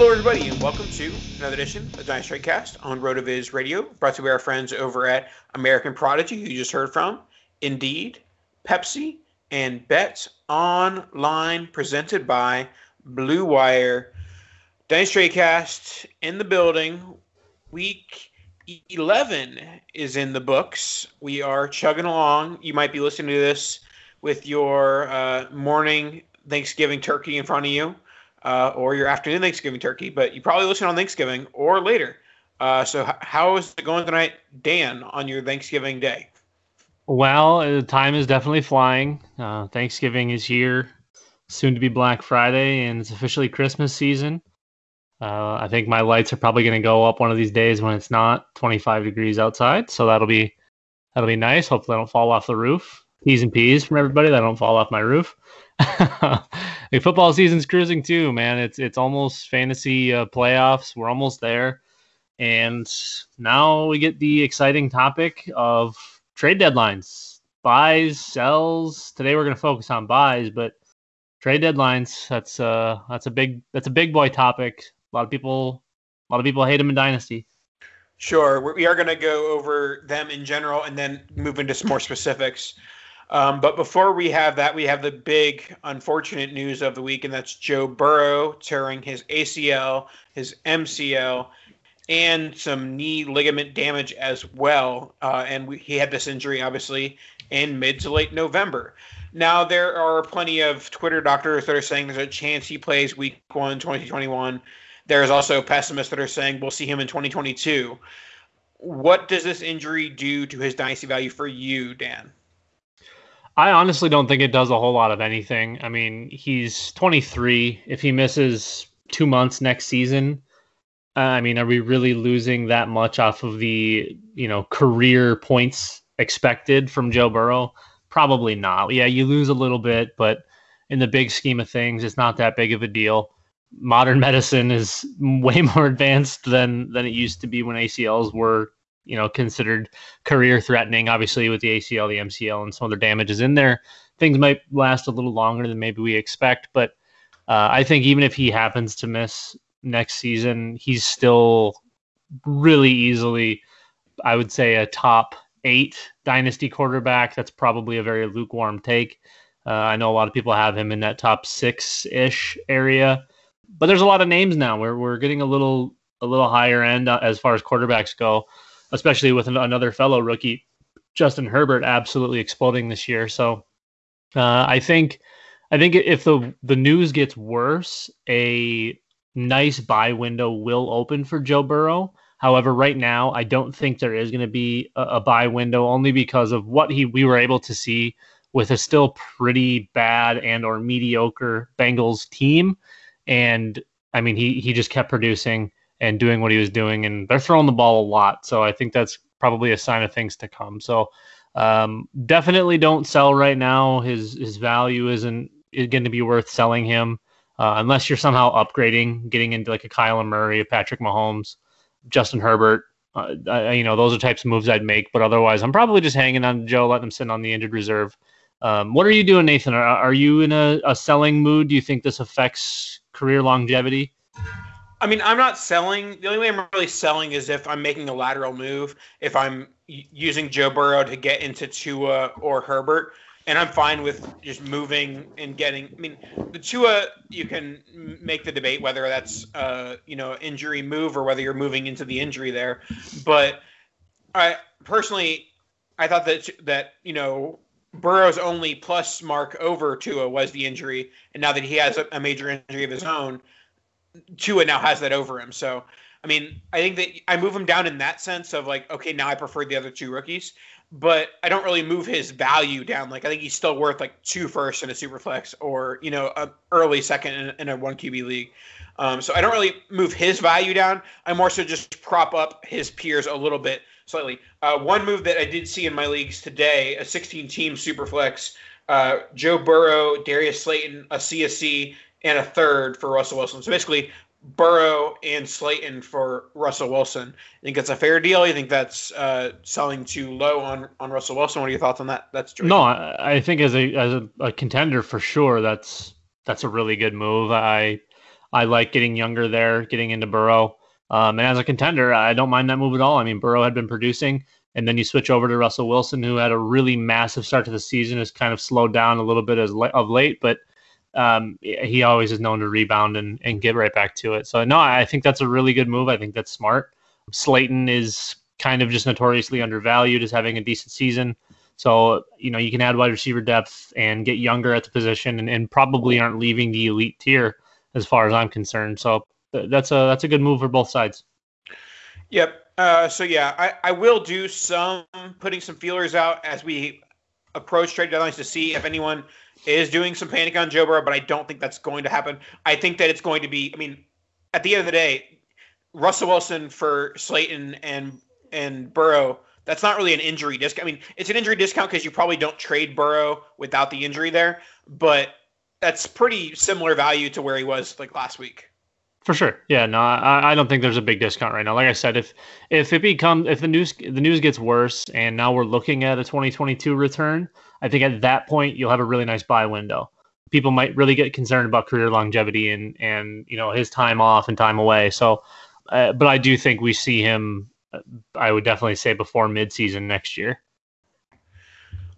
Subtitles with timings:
[0.00, 4.22] Hello, everybody, and welcome to another edition of Dynasty Cast on RotoViz Radio, brought to
[4.22, 7.18] you by our friends over at American Prodigy, who you just heard from,
[7.60, 8.22] Indeed,
[8.66, 9.18] Pepsi,
[9.50, 12.66] and Bets Online, presented by
[13.04, 14.14] Blue Wire.
[14.88, 17.02] Dynasty Cast in the building.
[17.70, 18.30] Week
[18.88, 19.60] 11
[19.92, 21.08] is in the books.
[21.20, 22.58] We are chugging along.
[22.62, 23.80] You might be listening to this
[24.22, 27.94] with your uh, morning Thanksgiving turkey in front of you
[28.42, 32.16] uh, or your afternoon Thanksgiving turkey, but you probably listen on Thanksgiving or later.
[32.58, 36.28] Uh, so, h- how is it going tonight, Dan, on your Thanksgiving day?
[37.06, 39.22] Well, uh, time is definitely flying.
[39.38, 40.90] Uh, Thanksgiving is here,
[41.48, 44.42] soon to be Black Friday, and it's officially Christmas season.
[45.20, 47.82] Uh, I think my lights are probably going to go up one of these days
[47.82, 50.54] when it's not 25 degrees outside, so that'll be
[51.14, 51.68] that'll be nice.
[51.68, 53.04] Hopefully, I don't fall off the roof.
[53.24, 55.36] P's and P's from everybody that don't fall off my roof.
[56.90, 58.58] the football season's cruising too, man.
[58.58, 60.96] It's it's almost fantasy uh, playoffs.
[60.96, 61.82] We're almost there,
[62.38, 62.90] and
[63.38, 65.96] now we get the exciting topic of
[66.34, 69.12] trade deadlines, buys, sells.
[69.12, 70.72] Today we're going to focus on buys, but
[71.40, 72.28] trade deadlines.
[72.28, 74.82] That's uh that's a big that's a big boy topic.
[75.12, 75.82] A lot of people
[76.28, 77.46] a lot of people hate them in dynasty.
[78.16, 81.88] Sure, we are going to go over them in general and then move into some
[81.88, 82.74] more specifics.
[83.30, 87.24] Um, but before we have that, we have the big unfortunate news of the week,
[87.24, 91.46] and that's Joe Burrow tearing his ACL, his MCL,
[92.08, 95.14] and some knee ligament damage as well.
[95.22, 97.18] Uh, and we, he had this injury, obviously,
[97.50, 98.94] in mid to late November.
[99.32, 103.16] Now, there are plenty of Twitter doctors that are saying there's a chance he plays
[103.16, 104.60] week one, 2021.
[105.06, 107.96] There's also pessimists that are saying we'll see him in 2022.
[108.78, 112.32] What does this injury do to his dynasty value for you, Dan?
[113.56, 115.78] I honestly don't think it does a whole lot of anything.
[115.82, 117.82] I mean, he's 23.
[117.86, 120.42] If he misses two months next season,
[121.16, 125.36] uh, I mean, are we really losing that much off of the you know career
[125.36, 127.72] points expected from Joe Burrow?
[128.08, 128.92] Probably not.
[128.92, 130.44] Yeah, you lose a little bit, but
[130.88, 133.30] in the big scheme of things, it's not that big of a deal.
[133.78, 138.72] Modern medicine is way more advanced than than it used to be when ACLs were,
[139.10, 139.90] you know, considered
[140.22, 141.08] career threatening.
[141.08, 143.82] Obviously, with the ACL, the MCL, and some other damages in there,
[144.18, 146.68] things might last a little longer than maybe we expect.
[146.72, 146.90] But
[147.48, 151.74] uh, I think even if he happens to miss next season, he's still
[152.46, 153.60] really easily,
[154.24, 155.34] I would say, a top
[155.64, 157.34] eight dynasty quarterback.
[157.34, 159.18] That's probably a very lukewarm take.
[159.66, 163.24] Uh, I know a lot of people have him in that top six ish area,
[163.76, 166.84] but there's a lot of names now where we're getting a little a little higher
[166.84, 168.46] end uh, as far as quarterbacks go,
[168.92, 170.66] especially with another fellow rookie,
[171.14, 173.28] Justin Herbert, absolutely exploding this year.
[173.28, 173.64] So
[174.36, 175.20] uh, I think
[175.70, 178.98] I think if the the news gets worse, a
[179.34, 182.12] nice buy window will open for Joe Burrow.
[182.38, 185.86] However, right now, I don't think there is going to be a, a buy window
[185.86, 188.16] only because of what he we were able to see
[188.52, 192.76] with a still pretty bad and or mediocre Bengals team.
[193.26, 193.80] And
[194.14, 197.38] I mean, he he just kept producing and doing what he was doing, and they're
[197.38, 198.46] throwing the ball a lot.
[198.46, 200.80] So I think that's probably a sign of things to come.
[200.80, 201.08] So
[201.54, 204.00] um, definitely don't sell right now.
[204.00, 207.18] His his value isn't going to be worth selling him
[207.58, 211.56] uh, unless you're somehow upgrading, getting into like a Kyler Murray, a Patrick Mahomes.
[212.08, 212.84] Justin Herbert.
[213.14, 215.10] Uh, I, you know, those are types of moves I'd make.
[215.12, 218.16] But otherwise, I'm probably just hanging on Joe, letting him sit on the injured reserve.
[218.62, 219.74] Um, what are you doing, Nathan?
[219.74, 221.68] Are, are you in a, a selling mood?
[221.68, 224.12] Do you think this affects career longevity?
[225.00, 226.20] I mean, I'm not selling.
[226.20, 228.96] The only way I'm really selling is if I'm making a lateral move.
[229.20, 233.14] If I'm using Joe Burrow to get into Tua or Herbert,
[233.46, 235.86] and I'm fine with just moving and getting.
[235.86, 236.18] I mean,
[236.52, 237.82] the Tua you can
[238.20, 242.04] make the debate whether that's uh, you know injury move or whether you're moving into
[242.04, 242.82] the injury there,
[243.24, 243.62] but
[244.34, 245.46] I personally
[245.98, 247.58] I thought that that you know
[247.94, 252.06] Burrow's only plus mark over Tua was the injury, and now that he has a,
[252.12, 253.40] a major injury of his own,
[254.36, 255.52] Tua now has that over him.
[255.52, 255.84] So
[256.22, 259.12] I mean, I think that I move him down in that sense of like, okay,
[259.12, 260.52] now I prefer the other two rookies
[260.92, 263.10] but I don't really move his value down.
[263.10, 266.10] Like I think he's still worth like two first in a super flex or you
[266.10, 268.52] know a early second in, in a one QB league.
[268.98, 271.00] Um, so I don't really move his value down.
[271.24, 274.38] I more so just prop up his peers a little bit slightly.
[274.62, 278.04] Uh, one move that I did see in my leagues today, a 16 team super
[278.04, 278.56] flex,
[278.88, 283.62] uh, Joe Burrow, Darius Slayton, a CSC, and a third for Russell Wilson.
[283.62, 284.10] So basically
[284.42, 287.28] Burrow and Slayton for Russell Wilson.
[287.28, 288.46] You think that's a fair deal?
[288.46, 291.60] You think that's uh, selling too low on, on Russell Wilson?
[291.60, 292.28] What are your thoughts on that?
[292.32, 292.66] That's true.
[292.66, 296.14] No, I, I think as a as a, a, contender for sure, that's
[296.46, 297.52] that's a really good move.
[297.52, 298.00] I
[298.52, 300.76] I like getting younger there, getting into Burrow.
[301.10, 303.18] Um, and as a contender, I don't mind that move at all.
[303.18, 304.44] I mean, Burrow had been producing,
[304.74, 307.70] and then you switch over to Russell Wilson, who had a really massive start to
[307.70, 310.58] the season, has kind of slowed down a little bit as of late, but
[311.14, 314.46] um, he always is known to rebound and, and get right back to it.
[314.46, 316.08] So no, I think that's a really good move.
[316.08, 316.94] I think that's smart.
[317.32, 321.34] Slayton is kind of just notoriously undervalued as having a decent season.
[321.76, 325.38] So, you know, you can add wide receiver depth and get younger at the position
[325.38, 327.56] and, and probably aren't leaving the elite tier
[327.94, 328.98] as far as I'm concerned.
[328.98, 331.24] So that's a that's a good move for both sides.
[332.28, 332.54] Yep.
[332.78, 335.04] Uh, so yeah, I, I will do some
[335.38, 337.02] putting some feelers out as we
[337.54, 339.24] approach trade deadlines to see if anyone
[339.66, 342.38] is doing some panic on Joe Burrow, but I don't think that's going to happen.
[342.66, 343.72] I think that it's going to be.
[343.74, 344.04] I mean,
[344.54, 345.38] at the end of the day,
[345.92, 348.20] Russell Wilson for Slayton and
[348.52, 349.40] and Burrow.
[349.66, 350.88] That's not really an injury discount.
[350.88, 354.30] I mean, it's an injury discount because you probably don't trade Burrow without the injury
[354.30, 355.34] there, but
[355.80, 358.69] that's pretty similar value to where he was like last week.
[359.24, 359.84] For sure, yeah.
[359.84, 361.74] No, I, I don't think there's a big discount right now.
[361.74, 362.32] Like I said, if
[362.70, 366.18] if it becomes if the news the news gets worse and now we're looking at
[366.18, 367.48] a 2022 return,
[367.82, 370.10] I think at that point you'll have a really nice buy window.
[370.50, 374.48] People might really get concerned about career longevity and and you know his time off
[374.48, 375.10] and time away.
[375.10, 375.42] So,
[375.90, 377.68] uh, but I do think we see him.
[377.92, 378.00] Uh,
[378.34, 380.62] I would definitely say before midseason next year.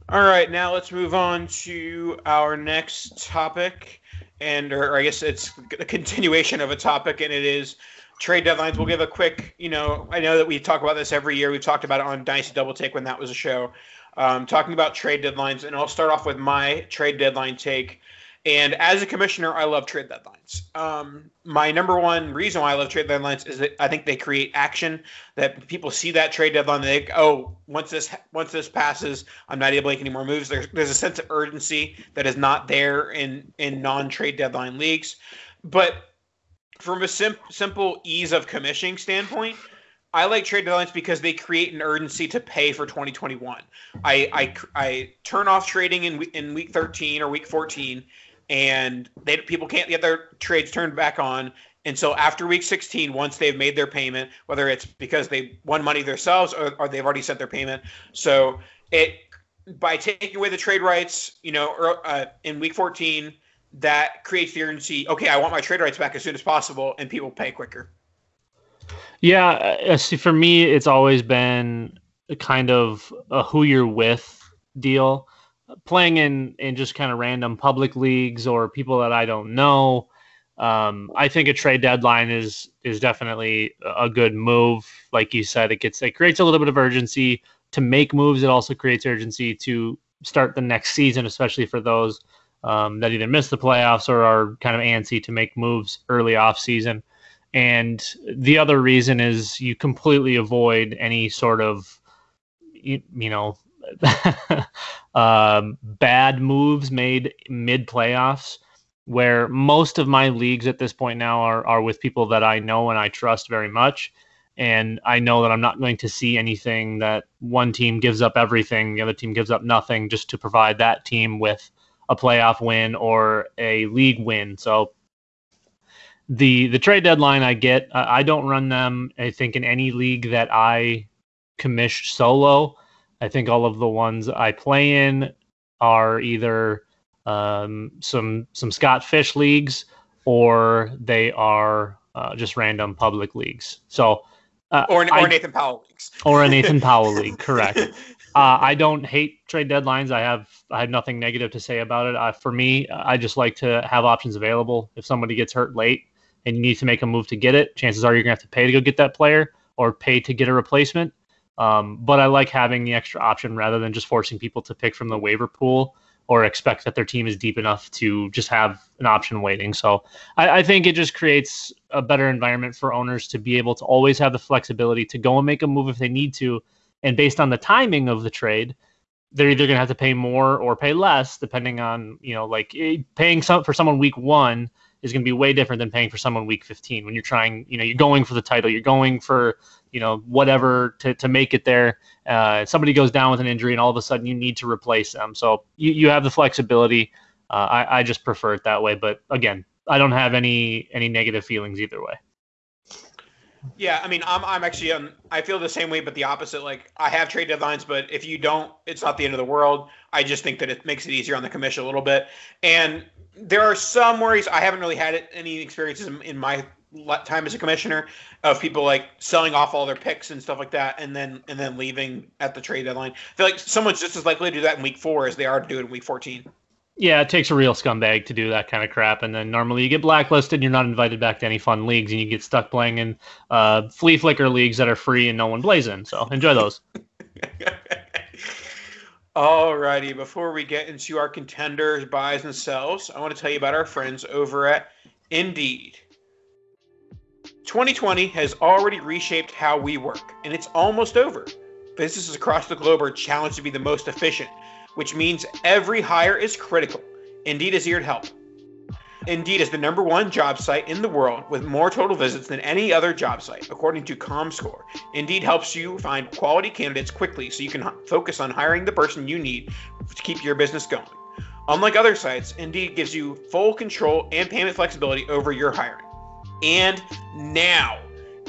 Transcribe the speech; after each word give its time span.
All 0.08 0.22
right, 0.22 0.50
now 0.50 0.74
let's 0.74 0.92
move 0.92 1.14
on 1.14 1.46
to 1.46 2.18
our 2.26 2.54
next 2.54 3.24
topic, 3.24 4.01
and 4.42 4.72
or 4.72 4.96
I 4.96 5.02
guess 5.02 5.22
it's 5.22 5.52
a 5.78 5.84
continuation 5.84 6.60
of 6.60 6.70
a 6.70 6.76
topic, 6.76 7.20
and 7.20 7.32
it 7.32 7.44
is 7.44 7.76
trade 8.18 8.44
deadlines. 8.44 8.76
We'll 8.76 8.86
give 8.86 9.00
a 9.00 9.06
quick, 9.06 9.54
you 9.58 9.68
know, 9.68 10.06
I 10.10 10.20
know 10.20 10.36
that 10.36 10.46
we 10.46 10.60
talk 10.60 10.82
about 10.82 10.94
this 10.94 11.12
every 11.12 11.36
year. 11.36 11.50
We've 11.50 11.60
talked 11.60 11.84
about 11.84 12.00
it 12.00 12.06
on 12.06 12.24
Dynasty 12.24 12.54
Double 12.54 12.74
Take 12.74 12.94
when 12.94 13.04
that 13.04 13.18
was 13.18 13.30
a 13.30 13.34
show 13.34 13.72
um, 14.16 14.46
talking 14.46 14.72
about 14.72 14.94
trade 14.94 15.22
deadlines, 15.22 15.64
and 15.64 15.74
I'll 15.74 15.88
start 15.88 16.10
off 16.10 16.26
with 16.26 16.38
my 16.38 16.86
trade 16.88 17.18
deadline 17.18 17.56
take. 17.56 18.00
And 18.44 18.74
as 18.74 19.02
a 19.02 19.06
commissioner, 19.06 19.54
I 19.54 19.64
love 19.64 19.86
trade 19.86 20.08
deadlines. 20.08 20.62
Um, 20.74 21.30
my 21.44 21.70
number 21.70 22.00
one 22.00 22.34
reason 22.34 22.60
why 22.60 22.72
I 22.72 22.74
love 22.74 22.88
trade 22.88 23.06
deadlines 23.06 23.46
is 23.46 23.58
that 23.58 23.80
I 23.80 23.86
think 23.86 24.04
they 24.04 24.16
create 24.16 24.50
action. 24.54 25.00
That 25.36 25.68
people 25.68 25.92
see 25.92 26.10
that 26.10 26.32
trade 26.32 26.52
deadline, 26.52 26.80
they 26.80 27.06
oh, 27.14 27.56
once 27.68 27.90
this 27.90 28.12
once 28.32 28.50
this 28.50 28.68
passes, 28.68 29.26
I'm 29.48 29.60
not 29.60 29.74
able 29.74 29.90
to 29.90 29.94
make 29.94 30.00
any 30.00 30.10
more 30.10 30.24
moves. 30.24 30.48
There's 30.48 30.66
there's 30.72 30.90
a 30.90 30.94
sense 30.94 31.20
of 31.20 31.26
urgency 31.30 31.96
that 32.14 32.26
is 32.26 32.36
not 32.36 32.66
there 32.66 33.12
in 33.12 33.52
in 33.58 33.80
non 33.80 34.08
trade 34.08 34.36
deadline 34.36 34.76
leagues. 34.76 35.16
But 35.62 35.94
from 36.80 37.04
a 37.04 37.08
sim- 37.08 37.36
simple 37.48 38.00
ease 38.02 38.32
of 38.32 38.48
commissioning 38.48 38.98
standpoint, 38.98 39.56
I 40.14 40.26
like 40.26 40.44
trade 40.44 40.66
deadlines 40.66 40.92
because 40.92 41.20
they 41.20 41.32
create 41.32 41.72
an 41.72 41.80
urgency 41.80 42.28
to 42.28 42.40
pay 42.40 42.72
for 42.72 42.86
2021. 42.86 43.62
I 44.04 44.28
I, 44.32 44.54
I 44.74 45.12
turn 45.24 45.48
off 45.48 45.66
trading 45.66 46.04
in 46.04 46.22
in 46.34 46.54
week 46.54 46.72
13 46.72 47.22
or 47.22 47.28
week 47.28 47.46
14, 47.46 48.02
and 48.52 49.08
they 49.24 49.38
people 49.38 49.66
can't 49.66 49.88
get 49.88 50.02
their 50.02 50.28
trades 50.38 50.70
turned 50.70 50.94
back 50.94 51.18
on. 51.18 51.50
And 51.84 51.98
so 51.98 52.14
after 52.14 52.46
week 52.46 52.62
16 52.62 53.12
once 53.12 53.38
they've 53.38 53.56
made 53.56 53.74
their 53.74 53.88
payment 53.88 54.30
whether 54.46 54.68
it's 54.68 54.86
because 54.86 55.26
they 55.26 55.58
won 55.64 55.82
money 55.82 56.02
themselves 56.02 56.52
or, 56.52 56.74
or 56.78 56.86
they've 56.86 57.04
already 57.04 57.22
sent 57.22 57.38
their 57.40 57.48
payment. 57.48 57.82
So 58.12 58.60
it 58.92 59.16
by 59.78 59.96
taking 59.96 60.36
away 60.36 60.50
the 60.50 60.56
trade 60.56 60.82
rights 60.82 61.38
you 61.42 61.50
know 61.50 61.98
uh, 62.04 62.26
in 62.44 62.60
week 62.60 62.74
14 62.74 63.32
that 63.74 64.22
creates 64.24 64.52
the 64.52 64.62
urgency 64.62 65.08
okay 65.08 65.28
i 65.28 65.36
want 65.36 65.52
my 65.52 65.60
trade 65.60 65.80
rights 65.80 65.96
back 65.96 66.14
as 66.14 66.22
soon 66.22 66.34
as 66.34 66.42
possible 66.42 66.94
and 66.98 67.08
people 67.08 67.30
pay 67.30 67.50
quicker. 67.52 67.90
Yeah 69.20 69.50
uh, 69.50 69.96
see 69.96 70.16
for 70.16 70.32
me 70.32 70.64
it's 70.64 70.88
always 70.88 71.22
been 71.22 71.96
kind 72.40 72.70
of 72.70 73.12
a 73.30 73.44
who 73.44 73.62
you're 73.62 73.86
with 73.86 74.40
deal 74.80 75.28
playing 75.84 76.16
in 76.16 76.54
in 76.58 76.76
just 76.76 76.94
kind 76.94 77.12
of 77.12 77.18
random 77.18 77.56
public 77.56 77.96
leagues 77.96 78.46
or 78.46 78.68
people 78.68 78.98
that 79.00 79.12
i 79.12 79.24
don't 79.24 79.54
know 79.54 80.08
um, 80.58 81.10
I 81.16 81.28
think 81.28 81.48
a 81.48 81.52
trade 81.52 81.80
deadline 81.80 82.30
is 82.30 82.70
is 82.84 83.00
definitely 83.00 83.74
a 83.96 84.08
good 84.08 84.34
move. 84.34 84.86
Like 85.12 85.34
you 85.34 85.44
said, 85.44 85.72
it 85.72 85.80
gets 85.80 86.02
it 86.02 86.12
creates 86.12 86.40
a 86.40 86.44
little 86.44 86.58
bit 86.58 86.68
of 86.68 86.76
urgency 86.76 87.42
to 87.72 87.80
make 87.80 88.12
moves. 88.12 88.42
It 88.42 88.50
also 88.50 88.74
creates 88.74 89.06
urgency 89.06 89.54
to 89.56 89.98
start 90.22 90.54
the 90.54 90.60
next 90.60 90.94
season, 90.94 91.26
especially 91.26 91.66
for 91.66 91.80
those 91.80 92.20
um, 92.64 93.00
that 93.00 93.12
either 93.12 93.26
miss 93.26 93.48
the 93.48 93.58
playoffs 93.58 94.08
or 94.08 94.22
are 94.22 94.56
kind 94.60 94.76
of 94.76 94.82
antsy 94.82 95.22
to 95.24 95.32
make 95.32 95.56
moves 95.56 96.00
early 96.08 96.36
off 96.36 96.58
season. 96.58 97.02
And 97.54 98.02
the 98.36 98.56
other 98.56 98.80
reason 98.80 99.20
is 99.20 99.60
you 99.60 99.74
completely 99.74 100.36
avoid 100.36 100.96
any 100.98 101.28
sort 101.28 101.60
of 101.60 102.00
you, 102.72 103.02
you 103.14 103.30
know 103.30 103.56
um, 105.14 105.78
bad 105.82 106.40
moves 106.40 106.90
made 106.90 107.34
mid 107.48 107.86
playoffs 107.86 108.58
where 109.04 109.48
most 109.48 109.98
of 109.98 110.06
my 110.06 110.28
leagues 110.28 110.66
at 110.66 110.78
this 110.78 110.92
point 110.92 111.18
now 111.18 111.40
are, 111.40 111.66
are 111.66 111.82
with 111.82 112.00
people 112.00 112.26
that 112.28 112.44
I 112.44 112.58
know 112.60 112.90
and 112.90 112.98
I 112.98 113.08
trust 113.08 113.48
very 113.48 113.68
much. 113.68 114.12
And 114.56 115.00
I 115.04 115.18
know 115.18 115.42
that 115.42 115.50
I'm 115.50 115.60
not 115.60 115.80
going 115.80 115.96
to 115.98 116.08
see 116.08 116.36
anything 116.36 116.98
that 116.98 117.24
one 117.40 117.72
team 117.72 118.00
gives 118.00 118.20
up 118.20 118.34
everything, 118.36 118.94
the 118.94 119.02
other 119.02 119.14
team 119.14 119.32
gives 119.32 119.50
up 119.50 119.62
nothing 119.62 120.08
just 120.08 120.28
to 120.30 120.38
provide 120.38 120.78
that 120.78 121.04
team 121.04 121.38
with 121.38 121.70
a 122.08 122.16
playoff 122.16 122.60
win 122.60 122.94
or 122.94 123.46
a 123.58 123.86
league 123.86 124.20
win. 124.20 124.58
So 124.58 124.92
the 126.28 126.68
the 126.68 126.78
trade 126.78 127.04
deadline 127.04 127.42
I 127.42 127.54
get, 127.54 127.88
I 127.92 128.22
don't 128.22 128.46
run 128.46 128.68
them. 128.68 129.10
I 129.18 129.30
think 129.30 129.56
in 129.56 129.64
any 129.64 129.90
league 129.90 130.30
that 130.30 130.48
I 130.52 131.08
commish 131.58 132.12
solo, 132.12 132.76
I 133.22 133.28
think 133.28 133.48
all 133.48 133.64
of 133.64 133.78
the 133.78 133.88
ones 133.88 134.28
I 134.28 134.50
play 134.50 135.06
in 135.06 135.32
are 135.80 136.20
either 136.20 136.82
um, 137.24 137.92
some 138.00 138.48
some 138.52 138.72
Scott 138.72 139.04
Fish 139.04 139.36
leagues, 139.36 139.84
or 140.24 140.90
they 140.98 141.30
are 141.32 141.98
uh, 142.16 142.34
just 142.34 142.56
random 142.56 142.96
public 142.96 143.36
leagues. 143.36 143.78
So, 143.86 144.22
uh, 144.72 144.86
or, 144.88 145.04
or 145.04 145.12
I, 145.12 145.28
Nathan 145.28 145.52
Powell 145.52 145.84
leagues, 145.88 146.10
or 146.26 146.42
a 146.42 146.48
Nathan 146.48 146.80
Powell 146.88 147.14
league, 147.14 147.38
correct. 147.38 147.80
Uh, 148.34 148.56
I 148.62 148.74
don't 148.74 149.04
hate 149.04 149.46
trade 149.46 149.68
deadlines. 149.68 150.10
I 150.10 150.20
have 150.20 150.48
I 150.70 150.80
have 150.80 150.88
nothing 150.88 151.18
negative 151.18 151.50
to 151.50 151.60
say 151.60 151.80
about 151.80 152.06
it. 152.06 152.16
Uh, 152.16 152.32
for 152.32 152.50
me, 152.50 152.88
I 152.88 153.18
just 153.18 153.36
like 153.36 153.54
to 153.56 153.86
have 153.86 154.06
options 154.06 154.36
available. 154.36 154.90
If 154.96 155.04
somebody 155.04 155.34
gets 155.34 155.52
hurt 155.52 155.76
late 155.76 156.04
and 156.46 156.56
you 156.56 156.62
need 156.62 156.76
to 156.76 156.86
make 156.86 157.02
a 157.02 157.06
move 157.06 157.26
to 157.26 157.36
get 157.36 157.54
it, 157.54 157.76
chances 157.76 158.04
are 158.04 158.14
you're 158.14 158.22
gonna 158.22 158.32
have 158.32 158.40
to 158.40 158.48
pay 158.48 158.64
to 158.64 158.72
go 158.72 158.80
get 158.80 158.96
that 158.96 159.12
player 159.12 159.52
or 159.76 159.92
pay 159.92 160.18
to 160.20 160.32
get 160.32 160.48
a 160.48 160.52
replacement. 160.54 161.12
Um, 161.58 161.98
but 161.98 162.18
I 162.18 162.26
like 162.26 162.48
having 162.48 162.84
the 162.84 162.94
extra 162.94 163.20
option 163.20 163.56
rather 163.56 163.78
than 163.78 163.92
just 163.92 164.06
forcing 164.06 164.38
people 164.38 164.62
to 164.62 164.74
pick 164.74 164.94
from 164.94 165.08
the 165.08 165.18
waiver 165.18 165.46
pool 165.46 165.94
or 166.28 166.44
expect 166.44 166.84
that 166.84 166.94
their 166.94 167.04
team 167.04 167.26
is 167.26 167.36
deep 167.36 167.58
enough 167.58 167.90
to 167.90 168.30
just 168.30 168.48
have 168.48 168.88
an 169.00 169.06
option 169.06 169.42
waiting. 169.42 169.74
So 169.74 170.04
I, 170.36 170.48
I, 170.48 170.62
think 170.62 170.86
it 170.86 170.94
just 170.94 171.14
creates 171.14 171.72
a 171.90 172.00
better 172.00 172.30
environment 172.30 172.76
for 172.76 172.94
owners 172.94 173.26
to 173.28 173.38
be 173.38 173.58
able 173.58 173.74
to 173.74 173.84
always 173.84 174.18
have 174.18 174.32
the 174.32 174.38
flexibility 174.38 175.04
to 175.06 175.18
go 175.18 175.38
and 175.38 175.44
make 175.44 175.62
a 175.62 175.66
move 175.66 175.88
if 175.88 175.98
they 175.98 176.08
need 176.08 176.32
to. 176.34 176.62
And 177.02 177.16
based 177.16 177.40
on 177.40 177.50
the 177.50 177.58
timing 177.58 178.08
of 178.08 178.22
the 178.22 178.30
trade, 178.30 178.74
they're 179.32 179.50
either 179.50 179.66
going 179.66 179.74
to 179.74 179.80
have 179.80 179.88
to 179.88 179.94
pay 179.94 180.14
more 180.14 180.58
or 180.58 180.76
pay 180.76 180.92
less, 180.92 181.38
depending 181.38 181.80
on, 181.80 182.18
you 182.22 182.34
know, 182.34 182.46
like 182.46 182.72
eh, 182.76 182.98
paying 183.14 183.42
some 183.42 183.64
for 183.64 183.72
someone 183.72 183.98
week 183.98 184.16
one 184.16 184.70
is 185.02 185.12
going 185.12 185.22
to 185.22 185.24
be 185.24 185.32
way 185.32 185.52
different 185.52 185.80
than 185.80 185.90
paying 185.90 186.08
for 186.08 186.16
someone 186.16 186.46
week 186.46 186.64
15 186.64 187.04
when 187.04 187.14
you're 187.14 187.22
trying, 187.22 187.66
you 187.68 187.76
know, 187.76 187.84
you're 187.84 187.96
going 187.96 188.24
for 188.24 188.34
the 188.34 188.42
title, 188.42 188.70
you're 188.70 188.80
going 188.80 189.20
for, 189.20 189.58
you 189.90 190.00
know, 190.00 190.18
whatever 190.26 190.96
to, 191.00 191.14
to 191.14 191.28
make 191.28 191.54
it 191.54 191.64
there. 191.64 191.98
Uh, 192.26 192.64
somebody 192.64 192.92
goes 192.92 193.10
down 193.10 193.30
with 193.30 193.40
an 193.40 193.46
injury 193.46 193.72
and 193.72 193.80
all 193.80 193.90
of 193.90 193.96
a 193.96 194.02
sudden 194.02 194.26
you 194.26 194.34
need 194.34 194.56
to 194.56 194.70
replace 194.70 195.12
them. 195.12 195.34
So 195.34 195.64
you, 195.76 195.92
you 195.92 196.08
have 196.08 196.22
the 196.22 196.30
flexibility. 196.30 197.12
Uh, 197.50 197.68
I, 197.70 197.98
I 197.98 198.02
just 198.02 198.24
prefer 198.24 198.54
it 198.54 198.64
that 198.64 198.82
way. 198.82 198.94
But 198.94 199.22
again, 199.30 199.64
I 199.88 199.98
don't 199.98 200.12
have 200.12 200.34
any 200.34 200.88
any 200.92 201.08
negative 201.08 201.44
feelings 201.44 201.80
either 201.80 202.00
way. 202.00 202.14
Yeah, 203.76 204.00
I 204.02 204.08
mean, 204.08 204.22
I'm 204.26 204.44
I'm 204.44 204.64
actually 204.64 204.92
um, 204.92 205.10
I 205.30 205.40
feel 205.40 205.58
the 205.58 205.68
same 205.68 205.88
way, 205.88 206.00
but 206.00 206.14
the 206.14 206.24
opposite. 206.24 206.64
Like 206.64 206.90
I 206.96 207.08
have 207.08 207.28
trade 207.28 207.48
deadlines, 207.48 207.86
but 207.86 208.10
if 208.10 208.24
you 208.24 208.38
don't, 208.38 208.72
it's 208.86 209.02
not 209.02 209.16
the 209.16 209.24
end 209.24 209.34
of 209.34 209.38
the 209.38 209.44
world. 209.44 209.88
I 210.12 210.22
just 210.22 210.42
think 210.42 210.58
that 210.58 210.70
it 210.70 210.84
makes 210.84 211.06
it 211.06 211.12
easier 211.12 211.36
on 211.36 211.42
the 211.42 211.48
commission 211.48 211.82
a 211.82 211.86
little 211.86 212.02
bit. 212.02 212.26
And 212.62 213.04
there 213.36 213.62
are 213.62 213.74
some 213.74 214.20
worries. 214.20 214.48
I 214.48 214.60
haven't 214.60 214.80
really 214.80 214.96
had 214.96 215.28
any 215.32 215.58
experiences 215.58 216.08
in 216.22 216.36
my 216.36 216.64
time 217.24 217.46
as 217.46 217.54
a 217.54 217.58
commissioner 217.58 218.06
of 218.44 218.60
people 218.60 218.84
like 218.84 219.06
selling 219.18 219.54
off 219.54 219.74
all 219.74 219.86
their 219.86 219.96
picks 219.96 220.30
and 220.30 220.42
stuff 220.42 220.58
like 220.58 220.70
that, 220.72 220.96
and 220.98 221.14
then 221.16 221.42
and 221.48 221.58
then 221.58 221.76
leaving 221.76 222.30
at 222.40 222.54
the 222.54 222.60
trade 222.60 222.84
deadline. 222.84 223.12
I 223.12 223.36
feel 223.36 223.46
like 223.46 223.58
someone's 223.58 224.00
just 224.00 224.16
as 224.16 224.26
likely 224.26 224.50
to 224.50 224.56
do 224.56 224.62
that 224.62 224.76
in 224.76 224.82
week 224.82 224.98
four 224.98 225.26
as 225.26 225.36
they 225.36 225.46
are 225.46 225.60
to 225.60 225.66
do 225.66 225.78
it 225.78 225.86
in 225.86 225.90
week 225.90 226.04
fourteen. 226.04 226.44
Yeah, 226.96 227.22
it 227.22 227.30
takes 227.30 227.50
a 227.50 227.54
real 227.54 227.72
scumbag 227.72 228.26
to 228.26 228.34
do 228.34 228.50
that 228.50 228.68
kind 228.68 228.84
of 228.84 228.90
crap, 228.90 229.22
and 229.22 229.34
then 229.34 229.50
normally 229.50 229.82
you 229.82 229.88
get 229.88 230.02
blacklisted. 230.02 230.62
You're 230.62 230.70
not 230.70 230.84
invited 230.84 231.18
back 231.18 231.38
to 231.38 231.46
any 231.46 231.58
fun 231.58 231.86
leagues, 231.86 232.12
and 232.12 232.20
you 232.20 232.26
get 232.26 232.42
stuck 232.42 232.70
playing 232.70 232.98
in 232.98 233.18
uh, 233.50 233.88
flea 233.88 234.18
flicker 234.18 234.48
leagues 234.48 234.76
that 234.76 234.88
are 234.88 234.96
free 234.96 235.28
and 235.28 235.38
no 235.38 235.46
one 235.46 235.62
plays 235.62 235.86
in. 235.86 236.04
So 236.04 236.26
enjoy 236.30 236.54
those. 236.54 236.80
Alrighty, 239.34 240.14
before 240.14 240.52
we 240.52 240.62
get 240.62 240.88
into 240.88 241.16
our 241.16 241.28
contenders, 241.28 242.04
buys, 242.04 242.44
and 242.44 242.54
sells, 242.54 243.10
I 243.10 243.18
want 243.18 243.34
to 243.34 243.40
tell 243.40 243.50
you 243.50 243.56
about 243.56 243.72
our 243.72 243.86
friends 243.86 244.26
over 244.26 244.66
at 244.66 244.90
Indeed. 245.30 245.96
2020 247.64 248.26
has 248.26 248.54
already 248.60 249.00
reshaped 249.00 249.50
how 249.50 249.78
we 249.78 249.96
work, 249.96 250.34
and 250.44 250.52
it's 250.52 250.66
almost 250.74 251.16
over. 251.16 251.46
Businesses 251.96 252.34
across 252.34 252.68
the 252.68 252.76
globe 252.76 253.00
are 253.00 253.10
challenged 253.10 253.56
to 253.56 253.62
be 253.62 253.70
the 253.70 253.78
most 253.78 254.06
efficient, 254.06 254.50
which 254.96 255.14
means 255.14 255.46
every 255.64 256.02
hire 256.02 256.36
is 256.36 256.54
critical. 256.54 257.00
Indeed 257.46 257.72
is 257.72 257.86
here 257.86 258.00
to 258.00 258.04
help. 258.04 258.26
Indeed 259.26 259.60
is 259.60 259.70
the 259.70 259.78
number 259.78 260.02
one 260.02 260.30
job 260.30 260.58
site 260.58 260.88
in 260.88 261.00
the 261.00 261.08
world 261.08 261.44
with 261.48 261.62
more 261.62 261.90
total 261.90 262.16
visits 262.16 262.48
than 262.48 262.58
any 262.60 262.92
other 262.92 263.12
job 263.14 263.40
site, 263.40 263.70
according 263.70 264.04
to 264.06 264.16
ComScore. 264.16 264.82
Indeed 265.14 265.44
helps 265.44 265.76
you 265.76 265.98
find 265.98 266.30
quality 266.32 266.70
candidates 266.70 267.10
quickly 267.10 267.48
so 267.48 267.62
you 267.62 267.70
can 267.70 267.88
focus 268.06 268.40
on 268.40 268.50
hiring 268.50 268.84
the 268.84 268.92
person 268.92 269.28
you 269.28 269.38
need 269.38 269.72
to 270.12 270.22
keep 270.22 270.42
your 270.42 270.56
business 270.56 270.86
going. 270.86 271.06
Unlike 271.68 271.94
other 271.94 272.16
sites, 272.16 272.54
Indeed 272.58 272.96
gives 272.96 273.14
you 273.14 273.36
full 273.50 273.74
control 273.74 274.28
and 274.32 274.50
payment 274.50 274.74
flexibility 274.74 275.28
over 275.28 275.52
your 275.52 275.70
hiring. 275.70 276.04
And 276.64 277.00
now, 277.36 278.00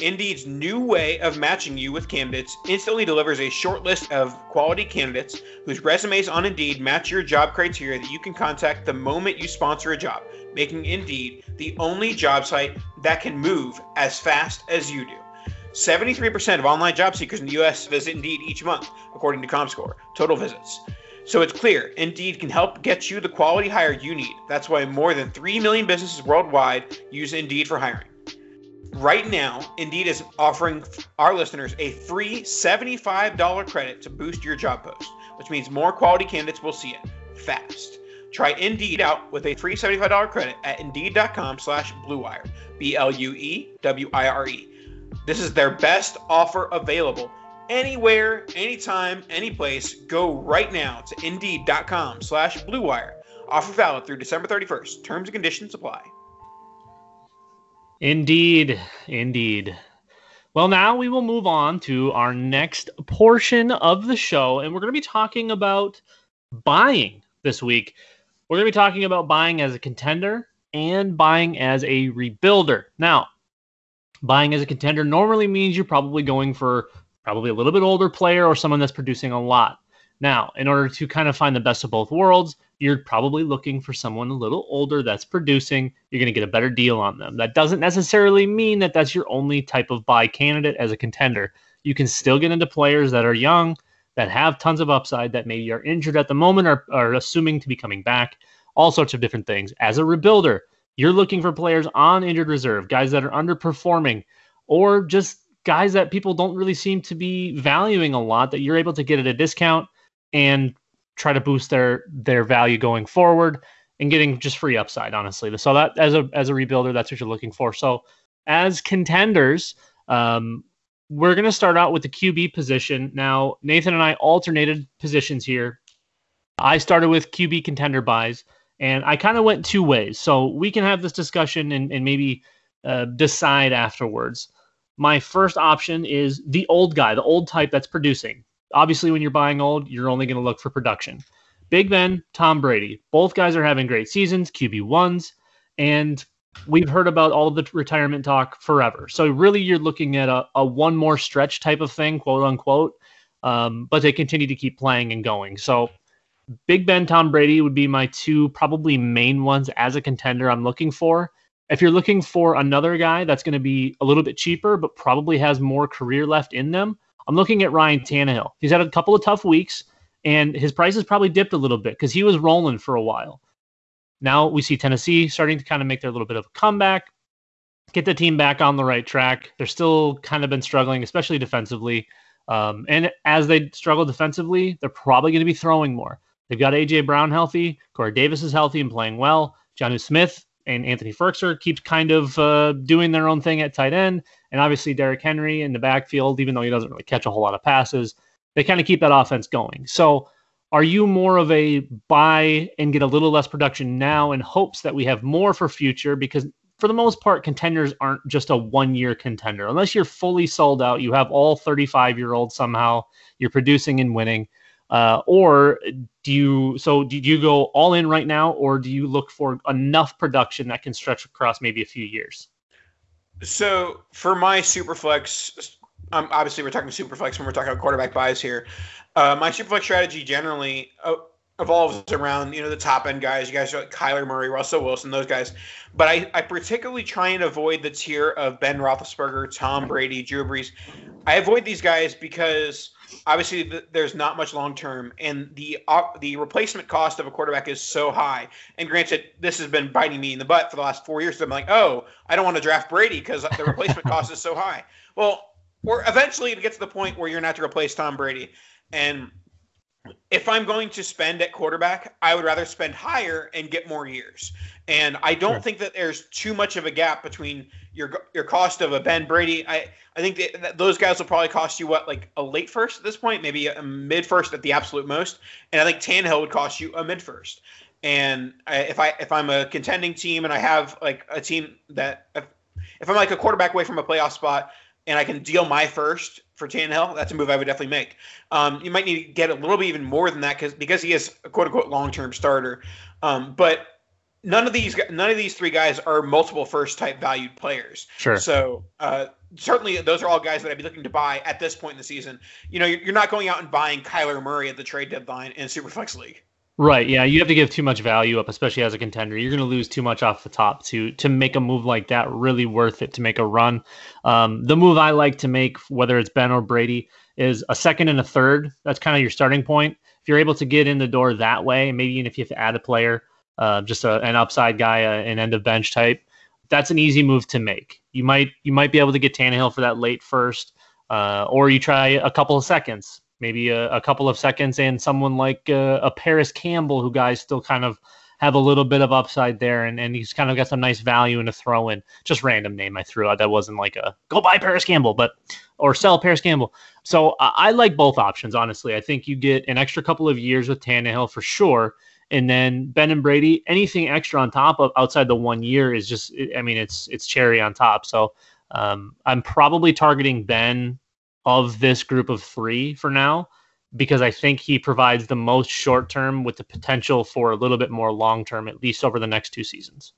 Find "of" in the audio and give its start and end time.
1.19-1.37, 4.11-4.33, 16.59-16.65, 63.71-64.07, 81.29-81.37, 81.85-81.91, 89.89-90.05, 94.81-94.89, 99.13-99.21, 129.37-129.43, 151.81-151.91, 169.15-169.23, 175.81-175.87, 176.37-176.45, 180.43-180.49, 192.11-192.37, 197.55-197.63, 198.79-198.85, 201.37-201.51, 238.31-238.59, 247.19-247.27, 266.75-266.85, 268.81-268.93, 294.67-294.73, 295.29-295.37, 319.15-319.21, 325.53-325.63, 332.57-332.65, 334.29-334.39, 337.83-337.99, 339.01-339.11, 340.49-340.55, 350.29-350.39, 354.79-354.91, 361.45-361.79, 362.29-362.41